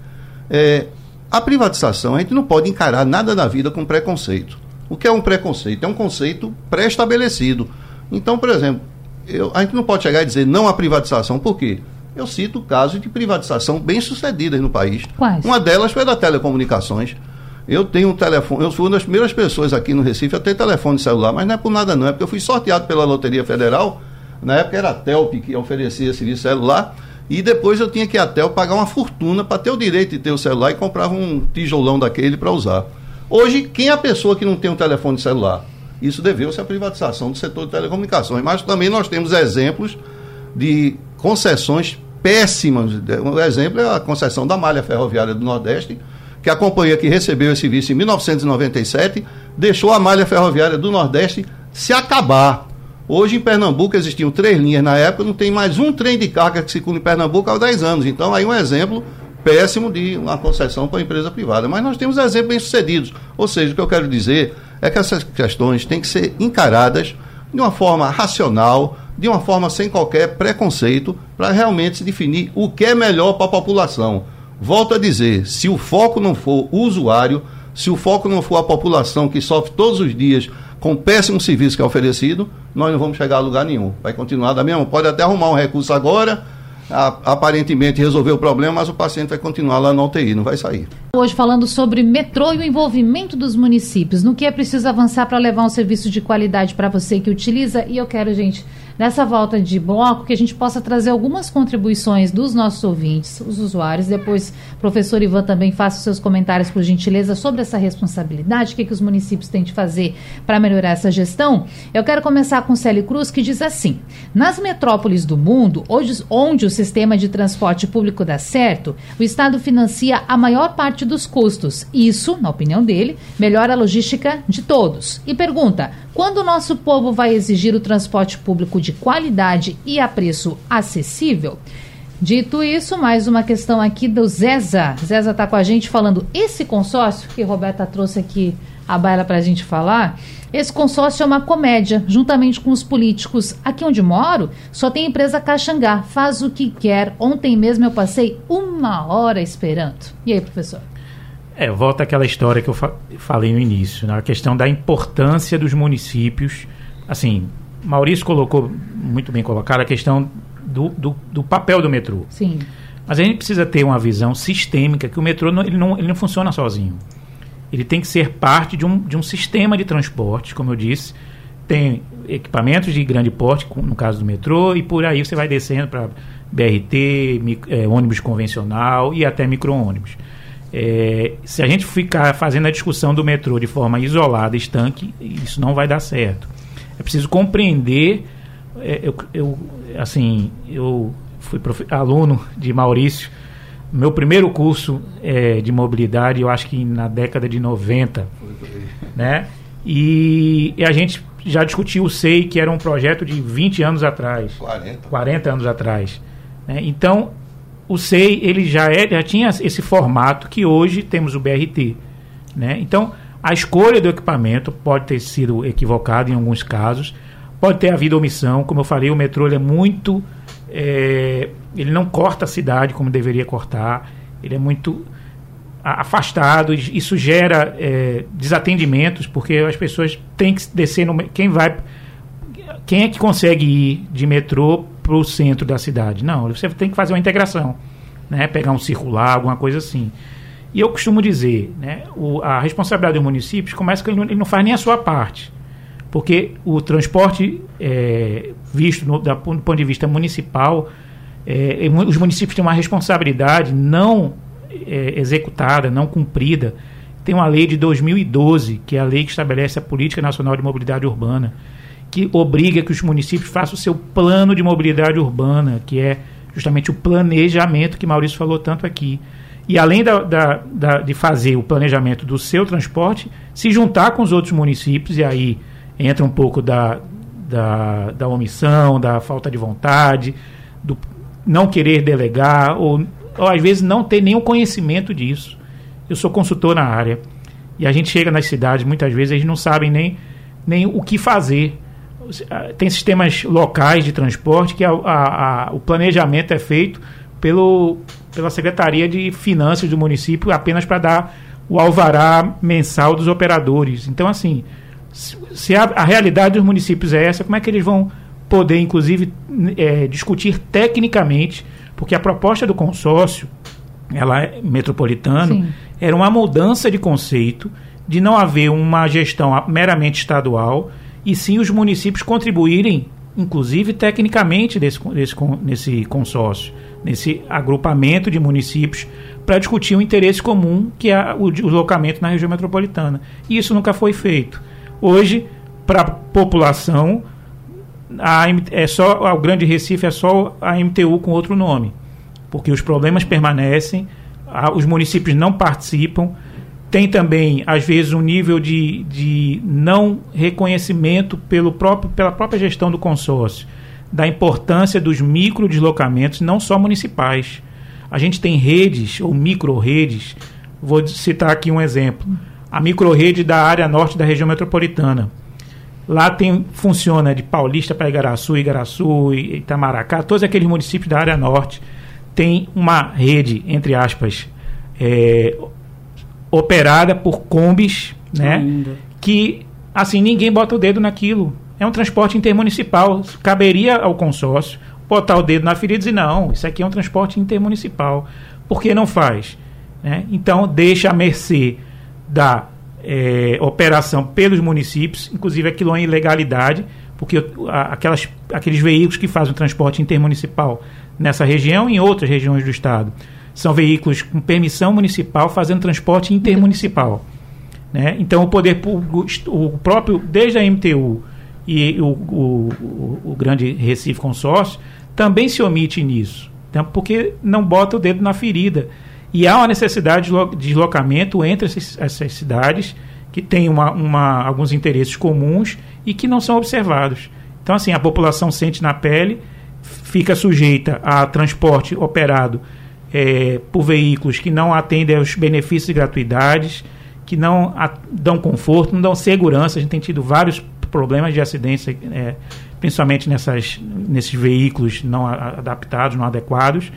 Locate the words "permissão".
404.40-404.92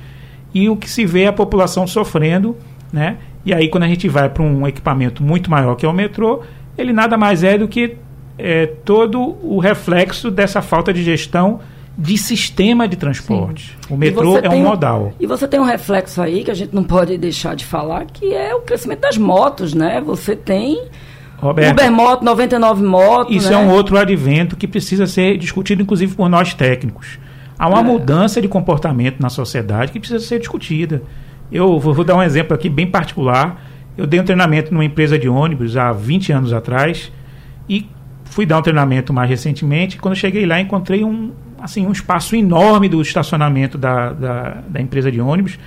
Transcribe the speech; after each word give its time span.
E 0.54 0.69
o 0.69 0.76
que 0.76 0.89
se 0.89 1.06
vê 1.06 1.24
é 1.24 1.28
a 1.28 1.34
população 1.34 1.88
sofrendo, 1.88 2.58
né? 2.91 3.17
E 3.45 3.54
aí, 3.54 3.69
quando 3.69 3.84
a 3.84 3.88
gente 3.88 4.08
vai 4.08 4.30
para 4.30 4.43
um 4.43 4.67
equipamento 4.67 5.24
muito 5.24 5.50
maior 5.50 5.76
que 5.76 5.86
é 5.86 5.89
o 5.89 5.93
metrô, 5.93 6.43
ele 6.78 6.93
nada 6.93 7.17
mais 7.17 7.43
é 7.43 7.58
do 7.58 7.67
que 7.67 7.97
é, 8.38 8.65
todo 8.65 9.19
o 9.41 9.60
reflexo 9.60 10.30
dessa 10.30 10.62
falta 10.62 10.93
de 10.93 11.04
gestão 11.04 11.60
de 11.97 12.17
sistema 12.17 12.88
de 12.88 12.95
transporte. 12.95 13.77
Sim. 13.88 13.93
O 13.93 13.97
metrô 13.97 14.38
é 14.38 14.49
um 14.49 14.63
modal. 14.63 15.13
E 15.19 15.27
você 15.27 15.47
tem 15.47 15.60
um 15.60 15.65
reflexo 15.65 16.21
aí 16.21 16.43
que 16.43 16.51
a 16.51 16.54
gente 16.54 16.73
não 16.73 16.84
pode 16.84 17.17
deixar 17.17 17.56
de 17.56 17.65
falar, 17.65 18.06
que 18.06 18.34
é 18.34 18.56
o 18.56 18.62
crescimento 18.62 19.01
das 19.01 19.17
motos, 19.17 19.73
né? 19.73 20.01
Você 20.01 20.36
tem 20.36 20.89
Roberto, 21.38 21.71
Uber 21.71 21.91
Moto, 21.91 22.23
99 22.23 22.84
motos. 22.84 23.36
Isso 23.36 23.49
né? 23.49 23.56
é 23.56 23.58
um 23.58 23.71
outro 23.71 23.97
advento 23.97 24.56
que 24.56 24.67
precisa 24.67 25.08
ser 25.08 25.38
discutido, 25.38 25.82
inclusive, 25.82 26.15
por 26.15 26.30
nós 26.30 26.54
técnicos. 26.54 27.19
Há 27.58 27.67
uma 27.67 27.80
é. 27.80 27.84
mudança 27.84 28.41
de 28.41 28.47
comportamento 28.47 29.19
na 29.19 29.30
sociedade 29.30 29.91
que 29.91 29.99
precisa 29.99 30.19
ser 30.19 30.39
discutida. 30.39 31.01
Eu 31.51 31.80
vou, 31.80 31.93
vou 31.93 32.06
dar 32.06 32.15
um 32.15 32.23
exemplo 32.23 32.54
aqui 32.54 32.69
bem 32.69 32.88
particular. 32.88 33.62
Eu 33.97 34.08
dei 34.08 34.19
um 34.19 34.23
treinamento 34.23 34.71
numa 34.73 34.86
empresa 34.86 35.19
de 35.19 35.27
ônibus 35.27 35.75
há 35.75 35.91
20 35.91 36.32
anos 36.32 36.54
atrás 36.54 37.12
e 37.67 37.88
fui 38.23 38.45
dar 38.45 38.60
um 38.60 38.62
treinamento 38.62 39.12
mais 39.12 39.30
recentemente. 39.30 39.97
Quando 39.97 40.15
cheguei 40.15 40.45
lá, 40.45 40.60
encontrei 40.60 41.04
um, 41.04 41.32
assim, 41.62 41.86
um 41.86 41.91
espaço 41.91 42.36
enorme 42.36 42.89
do 42.89 43.02
estacionamento 43.02 43.78
da, 43.78 44.12
da, 44.12 44.58
da 44.67 44.82
empresa 44.82 45.12
de 45.12 45.21
ônibus, 45.21 45.58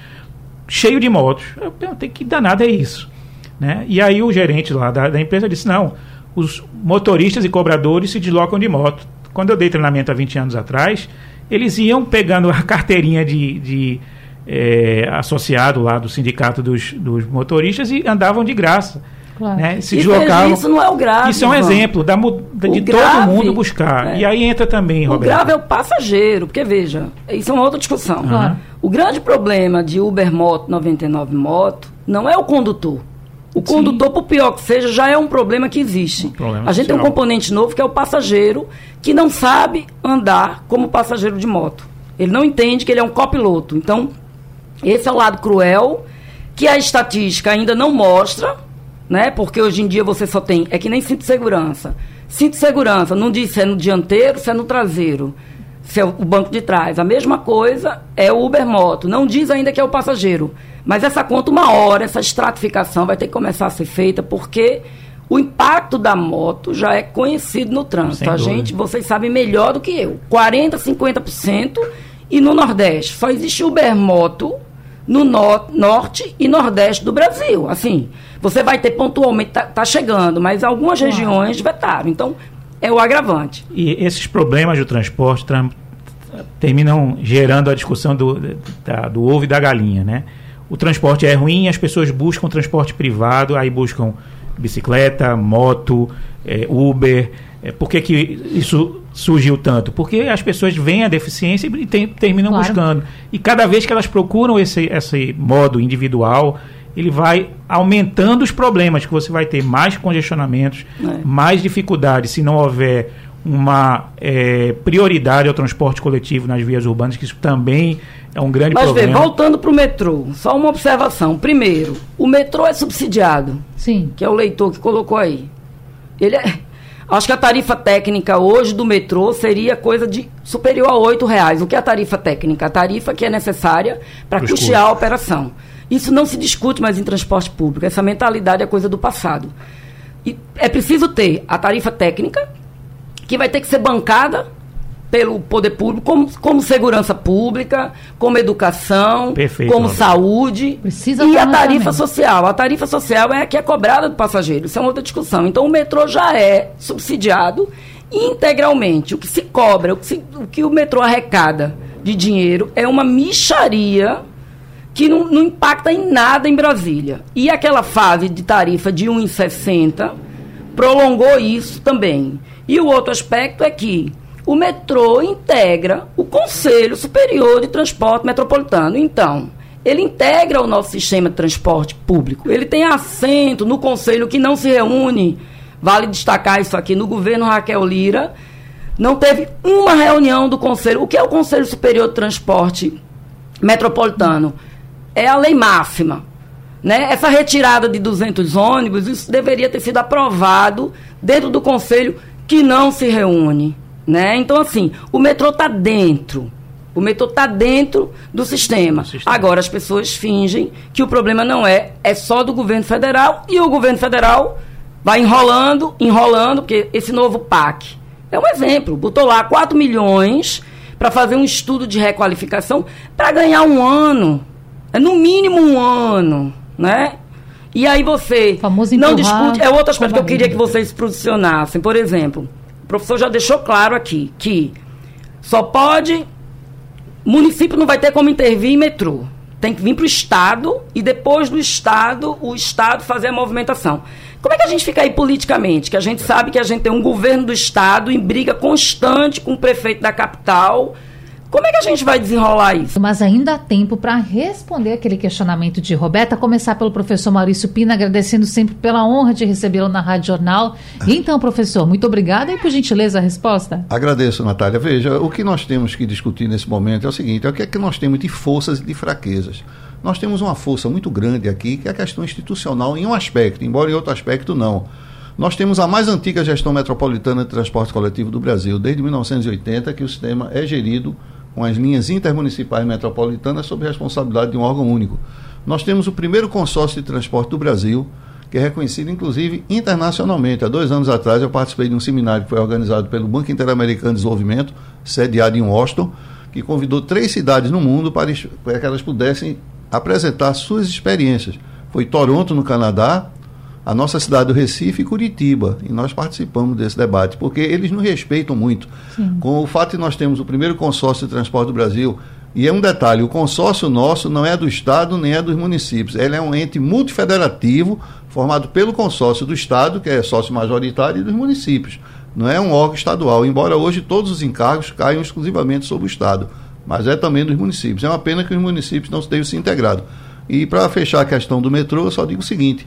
cheio 0.66 0.98
de 0.98 1.08
motos. 1.08 1.44
Eu 1.60 1.70
perguntei 1.70 2.08
que 2.08 2.24
danada 2.24 2.64
é 2.64 2.68
isso. 2.68 3.10
Né? 3.58 3.84
E 3.88 4.00
aí 4.00 4.22
o 4.22 4.32
gerente 4.32 4.72
lá 4.72 4.90
da, 4.90 5.08
da 5.08 5.20
empresa 5.20 5.48
disse, 5.48 5.66
não, 5.66 5.94
os 6.34 6.62
motoristas 6.82 7.44
e 7.44 7.48
cobradores 7.48 8.10
se 8.10 8.18
deslocam 8.18 8.58
de 8.58 8.68
moto. 8.68 9.06
Quando 9.32 9.50
eu 9.50 9.56
dei 9.56 9.70
treinamento 9.70 10.10
há 10.10 10.14
20 10.14 10.38
anos 10.38 10.56
atrás, 10.56 11.08
eles 11.50 11.78
iam 11.78 12.04
pegando 12.04 12.50
a 12.50 12.62
carteirinha 12.62 13.24
de, 13.24 13.58
de 13.60 14.00
é, 14.46 15.08
associado 15.12 15.82
lá 15.82 15.98
do 15.98 16.08
sindicato 16.08 16.62
dos, 16.62 16.92
dos 16.92 17.26
motoristas 17.26 17.90
e 17.90 18.04
andavam 18.06 18.44
de 18.44 18.54
graça. 18.54 19.02
Claro. 19.36 19.60
Né? 19.60 19.80
Se 19.80 19.96
deslocavam. 19.96 20.54
Isso 20.54 20.68
não 20.68 20.82
é 20.82 20.88
o 20.88 20.96
grave. 20.96 21.30
Isso 21.30 21.44
é 21.44 21.48
um 21.48 21.54
exemplo 21.54 22.04
da, 22.04 22.14
de 22.16 22.80
grave, 22.80 23.26
todo 23.26 23.36
mundo 23.36 23.52
buscar. 23.52 24.14
É. 24.14 24.18
E 24.18 24.24
aí 24.24 24.44
entra 24.44 24.66
também, 24.66 25.04
Roberto. 25.04 25.22
O 25.22 25.24
grave 25.24 25.52
é 25.52 25.56
o 25.56 25.60
passageiro, 25.60 26.46
porque 26.46 26.62
veja, 26.62 27.08
isso 27.28 27.50
é 27.50 27.54
uma 27.54 27.62
outra 27.62 27.78
discussão. 27.78 28.20
Uhum. 28.20 28.56
O 28.80 28.88
grande 28.88 29.20
problema 29.20 29.82
de 29.82 30.00
Uber 30.00 30.32
Moto 30.32 30.70
99 30.70 31.34
Moto 31.34 31.88
não 32.06 32.28
é 32.28 32.36
o 32.36 32.44
condutor. 32.44 33.00
O 33.54 33.62
condutor, 33.62 34.10
por 34.10 34.24
pior 34.24 34.52
que 34.52 34.62
seja, 34.62 34.88
já 34.92 35.08
é 35.08 35.16
um 35.16 35.28
problema 35.28 35.68
que 35.68 35.78
existe. 35.78 36.32
Um 36.40 36.46
a 36.66 36.72
gente 36.72 36.86
social. 36.86 36.86
tem 36.86 36.96
um 36.96 36.98
componente 36.98 37.54
novo 37.54 37.74
que 37.74 37.80
é 37.80 37.84
o 37.84 37.88
passageiro 37.88 38.68
que 39.00 39.14
não 39.14 39.30
sabe 39.30 39.86
andar 40.02 40.64
como 40.66 40.88
passageiro 40.88 41.38
de 41.38 41.46
moto. 41.46 41.86
Ele 42.18 42.32
não 42.32 42.44
entende 42.44 42.84
que 42.84 42.90
ele 42.90 43.00
é 43.00 43.02
um 43.02 43.08
copiloto. 43.08 43.76
Então, 43.76 44.10
esse 44.82 45.08
é 45.08 45.12
o 45.12 45.14
lado 45.14 45.38
cruel 45.38 46.04
que 46.56 46.66
a 46.66 46.76
estatística 46.76 47.50
ainda 47.50 47.74
não 47.74 47.92
mostra, 47.92 48.56
né? 49.14 49.30
Porque 49.30 49.62
hoje 49.62 49.80
em 49.80 49.86
dia 49.86 50.02
você 50.02 50.26
só 50.26 50.40
tem. 50.40 50.66
É 50.70 50.76
que 50.76 50.88
nem 50.88 51.00
cinto 51.00 51.20
de 51.20 51.26
segurança. 51.26 51.96
Cinto 52.28 52.54
de 52.54 52.58
segurança 52.58 53.14
não 53.14 53.30
diz 53.30 53.52
se 53.52 53.60
é 53.60 53.64
no 53.64 53.76
dianteiro, 53.76 54.40
se 54.40 54.50
é 54.50 54.54
no 54.54 54.64
traseiro. 54.64 55.32
Se 55.82 56.00
é 56.00 56.04
o 56.04 56.10
banco 56.12 56.50
de 56.50 56.60
trás. 56.60 56.98
A 56.98 57.04
mesma 57.04 57.38
coisa 57.38 58.02
é 58.16 58.32
o 58.32 58.44
Uber 58.44 58.66
Moto. 58.66 59.08
Não 59.08 59.24
diz 59.24 59.50
ainda 59.50 59.70
que 59.70 59.80
é 59.80 59.84
o 59.84 59.88
passageiro. 59.88 60.52
Mas 60.84 61.04
essa 61.04 61.22
conta, 61.22 61.50
uma 61.50 61.70
hora, 61.70 62.04
essa 62.04 62.18
estratificação 62.18 63.06
vai 63.06 63.16
ter 63.16 63.26
que 63.26 63.32
começar 63.32 63.66
a 63.66 63.70
ser 63.70 63.84
feita, 63.84 64.22
porque 64.22 64.82
o 65.28 65.38
impacto 65.38 65.96
da 65.96 66.16
moto 66.16 66.74
já 66.74 66.94
é 66.94 67.02
conhecido 67.02 67.72
no 67.72 67.84
trânsito. 67.84 68.28
a 68.28 68.36
gente, 68.36 68.74
vocês 68.74 69.06
sabem 69.06 69.30
melhor 69.30 69.74
do 69.74 69.80
que 69.80 69.92
eu. 69.92 70.18
40%, 70.30 70.76
50%. 70.76 71.78
E 72.30 72.40
no 72.40 72.52
Nordeste, 72.52 73.14
só 73.14 73.30
existe 73.30 73.62
Uber 73.62 73.94
Moto 73.94 74.54
no 75.06 75.24
no 75.24 75.68
norte 75.72 76.34
e 76.38 76.48
nordeste 76.48 77.04
do 77.04 77.12
Brasil. 77.12 77.68
Assim, 77.68 78.08
você 78.40 78.62
vai 78.62 78.78
ter 78.78 78.92
pontualmente, 78.92 79.50
tá, 79.50 79.62
tá 79.62 79.84
chegando, 79.84 80.40
mas 80.40 80.64
algumas 80.64 81.00
regiões 81.00 81.60
vetaram. 81.60 82.08
Então, 82.08 82.34
é 82.80 82.90
o 82.90 82.98
agravante. 82.98 83.64
E 83.70 83.92
esses 84.04 84.26
problemas 84.26 84.78
do 84.78 84.84
transporte 84.84 85.44
tra 85.44 85.68
terminam 86.58 87.18
gerando 87.22 87.70
a 87.70 87.74
discussão 87.74 88.14
do, 88.14 88.40
da, 88.84 89.08
do 89.08 89.22
ovo 89.22 89.44
e 89.44 89.46
da 89.46 89.60
galinha, 89.60 90.02
né? 90.02 90.24
O 90.68 90.76
transporte 90.76 91.24
é 91.24 91.34
ruim, 91.34 91.68
as 91.68 91.78
pessoas 91.78 92.10
buscam 92.10 92.48
transporte 92.48 92.92
privado, 92.92 93.56
aí 93.56 93.70
buscam 93.70 94.14
bicicleta, 94.58 95.36
moto, 95.36 96.08
é, 96.44 96.66
Uber. 96.68 97.30
É, 97.62 97.70
por 97.70 97.88
que, 97.88 98.00
que 98.00 98.14
isso 98.52 99.00
surgiu 99.14 99.56
tanto? 99.56 99.92
Porque 99.92 100.22
as 100.22 100.42
pessoas 100.42 100.76
veem 100.76 101.04
a 101.04 101.08
deficiência 101.08 101.68
e 101.68 101.86
tem, 101.86 102.06
terminam 102.06 102.50
claro. 102.50 102.66
buscando. 102.66 103.02
E 103.32 103.38
cada 103.38 103.66
vez 103.66 103.86
que 103.86 103.92
elas 103.92 104.06
procuram 104.06 104.58
esse, 104.58 104.86
esse 104.92 105.34
modo 105.38 105.80
individual, 105.80 106.58
ele 106.96 107.10
vai 107.10 107.48
aumentando 107.68 108.42
os 108.42 108.50
problemas, 108.50 109.06
que 109.06 109.12
você 109.12 109.30
vai 109.30 109.46
ter 109.46 109.62
mais 109.62 109.96
congestionamentos, 109.96 110.84
é. 111.02 111.18
mais 111.24 111.62
dificuldades 111.62 112.32
se 112.32 112.42
não 112.42 112.56
houver 112.56 113.12
uma 113.44 114.08
é, 114.16 114.72
prioridade 114.84 115.48
ao 115.48 115.54
transporte 115.54 116.00
coletivo 116.00 116.48
nas 116.48 116.62
vias 116.62 116.86
urbanas, 116.86 117.16
que 117.16 117.24
isso 117.24 117.36
também 117.40 118.00
é 118.34 118.40
um 118.40 118.50
grande 118.50 118.74
Mas 118.74 118.84
problema. 118.84 119.12
Mas 119.12 119.22
voltando 119.22 119.58
para 119.58 119.70
o 119.70 119.74
metrô, 119.74 120.26
só 120.32 120.56
uma 120.56 120.68
observação. 120.70 121.38
Primeiro, 121.38 121.94
o 122.16 122.26
metrô 122.26 122.66
é 122.66 122.72
subsidiado. 122.72 123.62
Sim. 123.76 124.10
Que 124.16 124.24
é 124.24 124.28
o 124.28 124.32
leitor 124.32 124.72
que 124.72 124.78
colocou 124.78 125.18
aí. 125.18 125.48
Ele 126.18 126.36
é, 126.36 126.58
acho 127.08 127.26
que 127.26 127.32
a 127.32 127.36
tarifa 127.36 127.76
técnica 127.76 128.38
hoje 128.38 128.74
do 128.74 128.84
metrô 128.84 129.32
seria 129.32 129.76
coisa 129.76 130.06
de 130.06 130.30
superior 130.42 130.88
a 130.88 131.10
R$ 131.10 131.26
reais. 131.26 131.60
O 131.62 131.66
que 131.66 131.74
é 131.74 131.78
a 131.78 131.82
tarifa 131.82 132.16
técnica? 132.16 132.66
A 132.66 132.70
tarifa 132.70 133.14
que 133.14 133.24
é 133.24 133.30
necessária 133.30 134.00
para 134.28 134.40
custear 134.40 134.82
a 134.82 134.92
operação. 134.92 135.52
Isso 135.90 136.12
não 136.12 136.24
se 136.24 136.36
discute 136.36 136.80
mais 136.80 136.98
em 136.98 137.04
transporte 137.04 137.50
público. 137.50 137.84
Essa 137.84 138.02
mentalidade 138.02 138.62
é 138.62 138.66
coisa 138.66 138.88
do 138.88 138.98
passado. 138.98 139.52
E 140.24 140.38
é 140.56 140.68
preciso 140.68 141.08
ter 141.08 141.44
a 141.46 141.58
tarifa 141.58 141.90
técnica, 141.90 142.48
que 143.26 143.36
vai 143.36 143.48
ter 143.48 143.60
que 143.60 143.66
ser 143.66 143.78
bancada 143.78 144.46
pelo 145.14 145.38
poder 145.38 145.70
público, 145.70 146.04
como, 146.04 146.28
como 146.40 146.60
segurança 146.60 147.14
pública, 147.14 147.92
como 148.18 148.36
educação, 148.36 149.32
Perfeito, 149.32 149.72
como 149.72 149.88
saúde. 149.88 150.80
Precisa 150.82 151.24
e 151.24 151.38
a 151.38 151.46
tarifa 151.46 151.92
social. 151.92 152.44
A 152.44 152.52
tarifa 152.52 152.84
social 152.84 153.32
é 153.32 153.42
a 153.42 153.46
que 153.46 153.56
é 153.56 153.62
cobrada 153.62 154.08
do 154.08 154.16
passageiro. 154.16 154.66
Isso 154.66 154.76
é 154.76 154.82
uma 154.82 154.88
outra 154.88 155.04
discussão. 155.04 155.46
Então 155.46 155.66
o 155.66 155.68
metrô 155.68 156.08
já 156.08 156.36
é 156.36 156.72
subsidiado 156.80 157.68
integralmente. 158.10 159.14
O 159.14 159.18
que 159.18 159.28
se 159.28 159.42
cobra, 159.42 159.94
o 159.94 159.96
que, 159.98 160.04
se, 160.04 160.24
o, 160.34 160.48
que 160.48 160.64
o 160.64 160.70
metrô 160.70 161.00
arrecada 161.00 161.76
de 162.02 162.12
dinheiro 162.16 162.72
é 162.74 162.88
uma 162.88 163.04
micharia 163.04 164.18
que 164.92 165.08
não, 165.08 165.30
não 165.30 165.44
impacta 165.44 165.92
em 165.92 166.10
nada 166.10 166.48
em 166.48 166.56
Brasília. 166.56 167.20
E 167.36 167.48
aquela 167.48 167.84
fase 167.84 168.28
de 168.28 168.42
tarifa 168.42 168.90
de 168.90 169.06
1,60 169.06 170.10
prolongou 170.74 171.38
isso 171.38 171.80
também. 171.82 172.40
E 172.66 172.80
o 172.80 172.86
outro 172.86 173.12
aspecto 173.12 173.62
é 173.62 173.70
que 173.70 174.12
o 174.46 174.54
metrô 174.54 175.22
integra 175.22 176.06
o 176.16 176.24
Conselho 176.24 176.96
Superior 176.96 177.60
de 177.60 177.68
Transporte 177.68 178.26
Metropolitano. 178.26 178.96
Então, 178.96 179.50
ele 179.84 180.02
integra 180.02 180.62
o 180.62 180.66
nosso 180.66 180.90
sistema 180.90 181.30
de 181.30 181.36
transporte 181.36 181.94
público. 181.94 182.50
Ele 182.50 182.64
tem 182.64 182.84
assento 182.84 183.64
no 183.64 183.78
conselho 183.78 184.28
que 184.28 184.38
não 184.38 184.56
se 184.56 184.68
reúne. 184.68 185.38
Vale 185.80 186.06
destacar 186.06 186.60
isso 186.60 186.76
aqui 186.76 186.94
no 186.94 187.06
governo 187.06 187.44
Raquel 187.44 187.84
Lira. 187.84 188.34
Não 188.98 189.16
teve 189.16 189.48
uma 189.62 189.94
reunião 189.94 190.48
do 190.48 190.56
conselho. 190.56 191.02
O 191.02 191.06
que 191.06 191.16
é 191.16 191.22
o 191.22 191.28
Conselho 191.28 191.66
Superior 191.66 192.08
de 192.08 192.14
Transporte 192.14 193.02
Metropolitano? 193.60 194.54
É 195.14 195.26
a 195.26 195.36
lei 195.36 195.54
máxima. 195.54 196.24
Né? 196.82 197.08
Essa 197.10 197.28
retirada 197.28 197.88
de 197.88 197.98
200 197.98 198.56
ônibus, 198.56 199.08
isso 199.08 199.30
deveria 199.30 199.68
ter 199.68 199.80
sido 199.80 199.96
aprovado 199.96 200.92
dentro 201.20 201.50
do 201.50 201.60
conselho 201.60 202.20
que 202.46 202.62
não 202.62 202.92
se 202.92 203.08
reúne. 203.08 203.76
Né? 204.06 204.36
Então, 204.36 204.60
assim, 204.60 204.92
o 205.10 205.18
metrô 205.18 205.50
está 205.50 205.68
dentro. 205.68 206.50
O 206.94 207.00
metrô 207.00 207.26
está 207.26 207.46
dentro 207.46 208.12
do 208.32 208.44
sistema. 208.44 209.04
sistema. 209.04 209.34
Agora, 209.34 209.58
as 209.58 209.68
pessoas 209.68 210.14
fingem 210.14 210.70
que 210.92 211.02
o 211.02 211.08
problema 211.08 211.44
não 211.44 211.66
é, 211.66 211.92
é 212.04 212.14
só 212.14 212.44
do 212.44 212.52
governo 212.52 212.84
federal 212.84 213.44
e 213.48 213.60
o 213.60 213.68
governo 213.68 213.98
federal 213.98 214.58
vai 215.02 215.20
enrolando, 215.20 215.94
enrolando, 215.98 216.62
porque 216.62 216.88
esse 216.92 217.12
novo 217.12 217.40
PAC 217.40 217.96
é 218.30 218.38
um 218.38 218.46
exemplo. 218.46 218.96
Botou 218.96 219.24
lá 219.24 219.44
4 219.44 219.76
milhões 219.76 220.62
para 220.98 221.10
fazer 221.10 221.36
um 221.36 221.44
estudo 221.44 221.86
de 221.86 221.98
requalificação 221.98 222.84
para 223.16 223.32
ganhar 223.32 223.62
um 223.62 223.84
ano. 223.86 224.44
É 224.92 224.98
no 224.98 225.16
mínimo 225.16 225.60
um 225.60 225.78
ano, 225.78 226.52
né? 226.78 227.14
E 227.74 227.86
aí 227.86 228.04
você 228.04 228.58
não 228.96 229.14
discute. 229.16 229.60
É 229.60 229.68
outro 229.68 229.90
aspecto 229.90 230.14
que 230.14 230.20
eu 230.20 230.24
queria 230.24 230.48
que 230.48 230.54
vocês 230.54 230.88
se 230.88 230.94
posicionassem. 230.94 231.80
Por 231.80 231.96
exemplo, 231.96 232.48
professor 232.98 233.18
já 233.18 233.28
deixou 233.28 233.58
claro 233.58 233.96
aqui 233.96 234.32
que 234.38 234.72
só 235.40 235.62
pode. 235.62 236.26
Município 237.24 237.78
não 237.78 237.86
vai 237.86 237.98
ter 237.98 238.12
como 238.12 238.28
intervir 238.28 238.70
em 238.70 238.76
metrô. 238.76 239.24
Tem 239.60 239.74
que 239.74 239.82
vir 239.82 239.94
para 239.94 240.02
o 240.02 240.06
Estado 240.06 240.82
e 240.94 241.02
depois 241.02 241.48
do 241.48 241.58
Estado, 241.58 242.36
o 242.40 242.54
Estado 242.54 243.02
fazer 243.02 243.28
a 243.28 243.32
movimentação. 243.32 244.02
Como 244.42 244.54
é 244.54 244.58
que 244.58 244.62
a 244.62 244.68
gente 244.68 244.84
fica 244.84 245.00
aí 245.00 245.10
politicamente? 245.10 245.90
Que 245.90 245.96
a 245.96 246.00
gente 246.00 246.20
sabe 246.20 246.50
que 246.50 246.58
a 246.58 246.62
gente 246.62 246.82
tem 246.82 246.92
um 246.92 247.00
governo 247.00 247.46
do 247.46 247.52
Estado 247.52 248.10
em 248.10 248.20
briga 248.20 248.52
constante 248.54 249.40
com 249.40 249.54
o 249.54 249.58
prefeito 249.58 250.02
da 250.02 250.12
capital 250.12 250.94
como 251.54 251.68
é 251.68 251.70
que 251.70 251.76
a 251.76 251.82
gente 251.82 252.04
vai 252.04 252.18
desenrolar 252.18 252.74
isso? 252.74 252.98
Mas 252.98 253.22
ainda 253.22 253.54
há 253.54 253.58
tempo 253.58 253.96
para 253.96 254.16
responder 254.16 254.94
aquele 254.94 255.16
questionamento 255.16 255.80
de 255.80 255.94
Roberta, 255.94 256.36
começar 256.36 256.74
pelo 256.74 256.90
professor 256.90 257.30
Maurício 257.30 257.68
Pina, 257.68 257.94
agradecendo 257.94 258.44
sempre 258.44 258.74
pela 258.74 259.06
honra 259.06 259.32
de 259.32 259.44
recebê-lo 259.44 259.88
na 259.88 260.00
Rádio 260.00 260.26
Jornal. 260.26 260.74
Então, 261.06 261.38
professor, 261.38 261.86
muito 261.86 262.08
obrigada 262.08 262.50
e, 262.50 262.58
por 262.58 262.72
gentileza, 262.72 263.18
a 263.18 263.22
resposta. 263.22 263.86
Agradeço, 263.88 264.44
Natália. 264.44 264.80
Veja, 264.80 265.20
o 265.20 265.30
que 265.30 265.44
nós 265.44 265.64
temos 265.64 265.94
que 265.94 266.04
discutir 266.04 266.48
nesse 266.48 266.68
momento 266.68 267.06
é 267.06 267.08
o 267.08 267.12
seguinte: 267.12 267.46
é 267.46 267.50
o 267.50 267.52
que 267.52 267.62
é 267.62 267.66
que 267.66 267.78
nós 267.78 267.98
temos 267.98 268.18
de 268.18 268.28
forças 268.28 268.80
e 268.80 268.84
de 268.84 268.92
fraquezas. 268.92 269.62
Nós 270.02 270.18
temos 270.18 270.40
uma 270.40 270.56
força 270.56 270.90
muito 270.90 271.08
grande 271.08 271.48
aqui, 271.48 271.76
que 271.76 271.86
é 271.86 271.92
a 271.92 271.94
questão 271.94 272.24
institucional 272.24 272.96
em 272.96 273.06
um 273.06 273.14
aspecto, 273.14 273.64
embora 273.64 273.88
em 273.88 273.94
outro 273.94 274.12
aspecto 274.12 274.56
não. 274.56 274.86
Nós 275.38 275.54
temos 275.54 275.78
a 275.78 275.86
mais 275.86 276.08
antiga 276.08 276.44
gestão 276.44 276.72
metropolitana 276.72 277.44
de 277.44 277.50
transporte 277.50 277.92
coletivo 277.92 278.28
do 278.28 278.40
Brasil, 278.40 278.76
desde 278.76 279.00
1980, 279.00 279.92
que 279.92 280.02
o 280.02 280.08
sistema 280.08 280.50
é 280.52 280.66
gerido 280.66 281.14
com 281.54 281.64
as 281.64 281.76
linhas 281.76 282.10
intermunicipais 282.10 282.84
metropolitanas 282.86 283.66
sob 283.66 283.86
responsabilidade 283.86 284.50
de 284.50 284.56
um 284.56 284.62
órgão 284.62 284.90
único. 284.90 285.18
Nós 285.66 285.82
temos 285.82 286.06
o 286.06 286.12
primeiro 286.12 286.48
consórcio 286.48 287.00
de 287.00 287.06
transporte 287.06 287.50
do 287.50 287.58
Brasil, 287.58 288.06
que 288.50 288.58
é 288.58 288.60
reconhecido 288.60 289.10
inclusive 289.10 289.64
internacionalmente. 289.70 290.64
Há 290.64 290.68
dois 290.68 290.92
anos 290.92 291.08
atrás 291.08 291.42
eu 291.42 291.50
participei 291.50 291.88
de 291.88 291.94
um 291.94 292.00
seminário 292.00 292.44
que 292.44 292.50
foi 292.50 292.58
organizado 292.58 293.08
pelo 293.08 293.26
Banco 293.26 293.50
Interamericano 293.50 294.10
de 294.10 294.16
Desenvolvimento, 294.16 294.74
sediado 295.04 295.56
em 295.56 295.62
Washington, 295.62 296.12
que 296.52 296.62
convidou 296.62 297.00
três 297.00 297.32
cidades 297.32 297.70
no 297.70 297.80
mundo 297.80 298.12
para, 298.12 298.32
que 298.32 298.48
elas 298.86 299.02
pudessem 299.02 299.58
apresentar 299.90 300.54
suas 300.54 300.86
experiências. 300.88 301.58
Foi 301.90 302.04
Toronto, 302.04 302.54
no 302.54 302.62
Canadá, 302.62 303.30
a 303.84 303.94
nossa 303.94 304.18
cidade 304.18 304.46
do 304.46 304.54
Recife 304.54 305.02
e 305.02 305.04
Curitiba. 305.04 305.78
E 305.88 305.92
nós 305.92 306.12
participamos 306.12 306.76
desse 306.76 306.96
debate, 306.96 307.36
porque 307.36 307.60
eles 307.60 307.90
nos 307.90 308.02
respeitam 308.02 308.56
muito. 308.56 308.88
Sim. 309.14 309.36
Com 309.40 309.62
o 309.62 309.66
fato 309.66 309.92
de 309.92 309.98
nós 309.98 310.16
termos 310.16 310.40
o 310.40 310.44
primeiro 310.44 310.74
consórcio 310.74 311.26
de 311.26 311.32
transporte 311.32 311.68
do 311.68 311.74
Brasil, 311.74 312.18
e 312.54 312.68
é 312.68 312.72
um 312.72 312.80
detalhe, 312.80 313.22
o 313.22 313.28
consórcio 313.28 313.88
nosso 313.90 314.30
não 314.30 314.46
é 314.46 314.56
do 314.56 314.68
Estado 314.68 315.18
nem 315.18 315.32
é 315.32 315.42
dos 315.42 315.56
municípios. 315.56 316.14
Ele 316.14 316.36
é 316.36 316.40
um 316.40 316.54
ente 316.54 316.78
multifederativo 316.78 317.98
formado 318.28 318.68
pelo 318.68 318.92
consórcio 318.92 319.44
do 319.44 319.52
Estado, 319.52 320.00
que 320.00 320.08
é 320.08 320.22
sócio 320.22 320.54
majoritário, 320.54 321.20
e 321.20 321.24
dos 321.24 321.34
municípios. 321.34 321.98
Não 322.34 322.48
é 322.48 322.60
um 322.60 322.72
órgão 322.72 322.94
estadual, 322.94 323.44
embora 323.44 323.76
hoje 323.76 324.00
todos 324.00 324.30
os 324.30 324.40
encargos 324.40 324.92
caiam 324.92 325.20
exclusivamente 325.20 325.84
sobre 325.84 326.06
o 326.06 326.08
Estado. 326.08 326.48
Mas 326.86 327.06
é 327.06 327.16
também 327.16 327.44
dos 327.44 327.56
municípios. 327.56 328.04
É 328.04 328.08
uma 328.08 328.18
pena 328.18 328.44
que 328.44 328.54
os 328.54 328.60
municípios 328.60 329.10
não 329.10 329.20
tenham 329.20 329.44
se 329.44 329.56
integrado. 329.56 330.04
E 330.48 330.64
para 330.64 330.88
fechar 330.88 331.22
a 331.22 331.24
questão 331.24 331.60
do 331.60 331.70
metrô, 331.70 332.04
eu 332.04 332.10
só 332.10 332.24
digo 332.24 332.40
o 332.40 332.44
seguinte: 332.44 332.86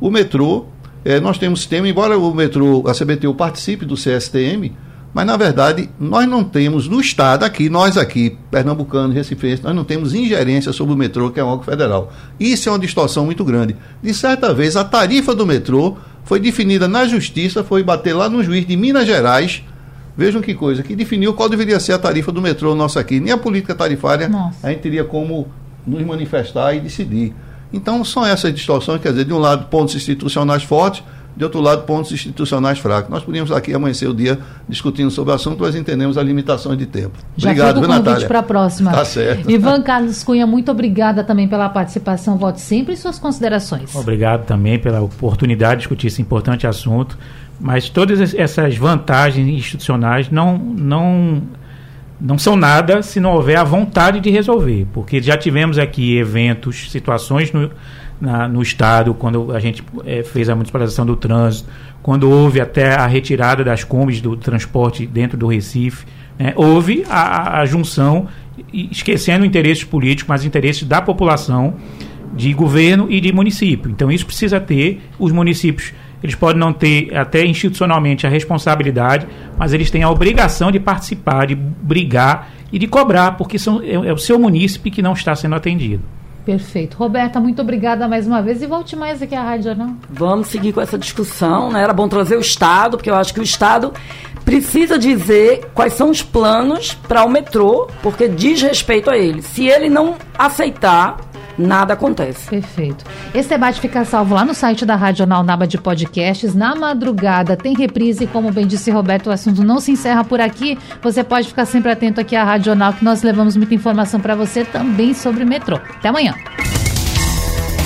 o 0.00 0.10
metrô, 0.10 0.66
é, 1.04 1.20
nós 1.20 1.38
temos 1.38 1.60
sistema, 1.60 1.88
embora 1.88 2.18
o 2.18 2.34
metrô, 2.34 2.84
a 2.86 2.92
CBTU 2.92 3.34
participe 3.34 3.84
do 3.84 3.94
CSTM, 3.94 4.72
mas 5.12 5.26
na 5.26 5.36
verdade 5.36 5.90
nós 5.98 6.28
não 6.28 6.44
temos 6.44 6.88
no 6.88 7.00
estado 7.00 7.44
aqui, 7.44 7.68
nós 7.68 7.96
aqui, 7.96 8.38
pernambucanos, 8.50 9.14
recifenses, 9.14 9.62
nós 9.62 9.74
não 9.74 9.84
temos 9.84 10.14
ingerência 10.14 10.72
sobre 10.72 10.94
o 10.94 10.96
metrô, 10.96 11.30
que 11.30 11.40
é 11.40 11.44
um 11.44 11.48
órgão 11.48 11.64
federal. 11.64 12.12
Isso 12.38 12.68
é 12.68 12.72
uma 12.72 12.78
distorção 12.78 13.24
muito 13.24 13.44
grande. 13.44 13.76
De 14.02 14.14
certa 14.14 14.54
vez, 14.54 14.76
a 14.76 14.84
tarifa 14.84 15.34
do 15.34 15.46
metrô 15.46 15.96
foi 16.24 16.38
definida 16.38 16.86
na 16.86 17.06
justiça, 17.06 17.64
foi 17.64 17.82
bater 17.82 18.14
lá 18.14 18.28
no 18.28 18.42
juiz 18.42 18.66
de 18.66 18.76
Minas 18.76 19.06
Gerais. 19.06 19.64
Vejam 20.16 20.42
que 20.42 20.54
coisa, 20.54 20.82
que 20.82 20.94
definiu 20.94 21.32
qual 21.34 21.48
deveria 21.48 21.80
ser 21.80 21.92
a 21.92 21.98
tarifa 21.98 22.30
do 22.30 22.42
metrô 22.42 22.74
nosso 22.74 22.98
aqui. 22.98 23.20
Nem 23.20 23.32
a 23.32 23.38
política 23.38 23.74
tarifária 23.74 24.28
Nossa. 24.28 24.66
a 24.66 24.70
gente 24.70 24.80
teria 24.80 25.02
como 25.02 25.48
nos 25.86 26.02
manifestar 26.02 26.74
e 26.74 26.80
decidir. 26.80 27.34
Então, 27.72 28.04
são 28.04 28.24
essas 28.24 28.52
distorções, 28.52 29.00
quer 29.00 29.10
dizer, 29.10 29.24
de 29.24 29.32
um 29.32 29.38
lado, 29.38 29.66
pontos 29.66 29.94
institucionais 29.94 30.62
fortes, 30.62 31.02
de 31.36 31.44
outro 31.44 31.60
lado, 31.60 31.82
pontos 31.82 32.12
institucionais 32.12 32.78
fracos. 32.78 33.10
Nós 33.10 33.22
podíamos 33.22 33.52
aqui 33.52 33.72
amanhecer 33.72 34.08
o 34.08 34.14
dia 34.14 34.38
discutindo 34.68 35.10
sobre 35.10 35.32
o 35.32 35.34
assunto, 35.34 35.60
mas 35.60 35.74
entendemos 35.74 36.18
as 36.18 36.26
limitações 36.26 36.76
de 36.76 36.86
tempo. 36.86 37.16
Já 37.36 37.50
obrigado, 37.50 37.80
fica 37.80 37.92
o 37.92 38.04
convite 38.04 38.26
para 38.26 38.38
a 38.40 38.42
próxima. 38.42 38.90
Tá 38.90 39.04
certo. 39.04 39.50
Ivan 39.50 39.80
Carlos 39.82 40.22
Cunha, 40.24 40.46
muito 40.46 40.70
obrigada 40.70 41.22
também 41.24 41.48
pela 41.48 41.68
participação. 41.68 42.36
Volte 42.36 42.60
sempre 42.60 42.94
e 42.94 42.96
suas 42.96 43.18
considerações. 43.18 43.94
Obrigado 43.94 44.44
também 44.44 44.78
pela 44.78 45.00
oportunidade 45.00 45.76
de 45.76 45.78
discutir 45.78 46.08
esse 46.08 46.20
importante 46.20 46.66
assunto. 46.66 47.16
Mas 47.60 47.90
todas 47.90 48.34
essas 48.34 48.76
vantagens 48.76 49.46
institucionais 49.46 50.30
não, 50.30 50.56
não 50.58 51.42
não 52.20 52.36
são 52.36 52.54
nada 52.54 53.02
se 53.02 53.18
não 53.18 53.32
houver 53.32 53.56
a 53.56 53.64
vontade 53.64 54.20
de 54.20 54.30
resolver, 54.30 54.86
porque 54.92 55.22
já 55.22 55.36
tivemos 55.36 55.78
aqui 55.78 56.16
eventos, 56.18 56.90
situações 56.90 57.50
no, 57.52 57.70
na, 58.20 58.46
no 58.46 58.60
Estado, 58.60 59.14
quando 59.14 59.52
a 59.52 59.58
gente 59.58 59.82
é, 60.04 60.22
fez 60.22 60.48
a 60.48 60.54
municipalização 60.54 61.06
do 61.06 61.16
trânsito, 61.16 61.68
quando 62.02 62.30
houve 62.30 62.60
até 62.60 62.94
a 62.94 63.06
retirada 63.06 63.64
das 63.64 63.84
combis 63.84 64.20
do 64.20 64.36
transporte 64.36 65.06
dentro 65.06 65.38
do 65.38 65.46
Recife, 65.46 66.06
né, 66.38 66.52
houve 66.56 67.04
a, 67.08 67.60
a, 67.60 67.66
junção, 67.66 68.28
esquecendo 68.72 69.44
interesses 69.44 69.84
políticos, 69.84 70.28
mas 70.28 70.44
interesses 70.44 70.86
da 70.86 71.00
população, 71.00 71.74
de 72.34 72.52
governo 72.52 73.10
e 73.10 73.20
de 73.20 73.32
município. 73.32 73.90
Então 73.90 74.10
isso 74.10 74.26
precisa 74.26 74.60
ter 74.60 75.00
os 75.18 75.32
municípios 75.32 75.92
eles 76.22 76.34
podem 76.34 76.58
não 76.58 76.72
ter 76.72 77.16
até 77.16 77.44
institucionalmente 77.44 78.26
a 78.26 78.30
responsabilidade, 78.30 79.26
mas 79.58 79.72
eles 79.72 79.90
têm 79.90 80.02
a 80.02 80.10
obrigação 80.10 80.70
de 80.70 80.78
participar, 80.78 81.46
de 81.46 81.54
brigar 81.54 82.50
e 82.72 82.78
de 82.78 82.86
cobrar, 82.86 83.32
porque 83.32 83.58
são, 83.58 83.80
é, 83.82 83.94
é 83.94 84.12
o 84.12 84.18
seu 84.18 84.38
munícipe 84.38 84.90
que 84.90 85.02
não 85.02 85.12
está 85.12 85.34
sendo 85.34 85.54
atendido. 85.54 86.02
Perfeito. 86.44 86.96
Roberta, 86.96 87.38
muito 87.38 87.60
obrigada 87.60 88.08
mais 88.08 88.26
uma 88.26 88.42
vez 88.42 88.62
e 88.62 88.66
volte 88.66 88.96
mais 88.96 89.20
aqui 89.22 89.34
à 89.34 89.42
rádio, 89.42 89.74
não? 89.74 89.96
Vamos 90.08 90.48
seguir 90.48 90.72
com 90.72 90.80
essa 90.80 90.98
discussão, 90.98 91.70
né? 91.70 91.82
Era 91.82 91.92
bom 91.92 92.08
trazer 92.08 92.36
o 92.36 92.40
Estado, 92.40 92.96
porque 92.96 93.10
eu 93.10 93.14
acho 93.14 93.34
que 93.34 93.40
o 93.40 93.42
Estado 93.42 93.92
precisa 94.44 94.98
dizer 94.98 95.70
quais 95.74 95.92
são 95.92 96.10
os 96.10 96.22
planos 96.22 96.94
para 97.06 97.24
o 97.24 97.30
metrô, 97.30 97.88
porque 98.02 98.26
diz 98.26 98.62
respeito 98.62 99.10
a 99.10 99.18
ele. 99.18 99.42
Se 99.42 99.66
ele 99.66 99.88
não 99.88 100.16
aceitar, 100.36 101.18
nada 101.60 101.94
acontece. 101.94 102.48
Perfeito. 102.48 103.04
Esse 103.34 103.48
debate 103.48 103.80
fica 103.80 104.04
salvo 104.04 104.34
lá 104.34 104.44
no 104.44 104.54
site 104.54 104.84
da 104.84 104.96
Radional 104.96 105.42
Naba 105.42 105.66
de 105.66 105.78
Podcasts. 105.78 106.54
Na 106.54 106.74
madrugada 106.74 107.56
tem 107.56 107.76
reprise, 107.76 108.26
como 108.26 108.50
bem 108.50 108.66
disse 108.66 108.90
Roberto, 108.90 109.28
o 109.28 109.32
assunto 109.32 109.62
não 109.62 109.80
se 109.80 109.92
encerra 109.92 110.24
por 110.24 110.40
aqui. 110.40 110.78
Você 111.02 111.22
pode 111.22 111.48
ficar 111.48 111.66
sempre 111.66 111.92
atento 111.92 112.20
aqui 112.20 112.34
à 112.34 112.44
Radional, 112.44 112.92
que 112.92 113.04
nós 113.04 113.22
levamos 113.22 113.56
muita 113.56 113.74
informação 113.74 114.20
para 114.20 114.34
você 114.34 114.64
também 114.64 115.14
sobre 115.14 115.44
o 115.44 115.46
metrô. 115.46 115.76
Até 115.76 116.08
amanhã. 116.08 116.34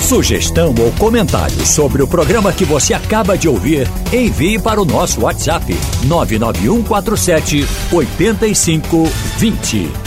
Sugestão 0.05 0.75
ou 0.77 0.91
comentário 0.99 1.65
sobre 1.65 2.03
o 2.03 2.07
programa 2.07 2.53
que 2.53 2.63
você 2.63 2.93
acaba 2.93 3.35
de 3.35 3.49
ouvir, 3.49 3.87
envie 4.13 4.59
para 4.59 4.79
o 4.79 4.85
nosso 4.85 5.21
WhatsApp 5.21 5.75
99147 6.05 7.65
8520. 7.91 10.04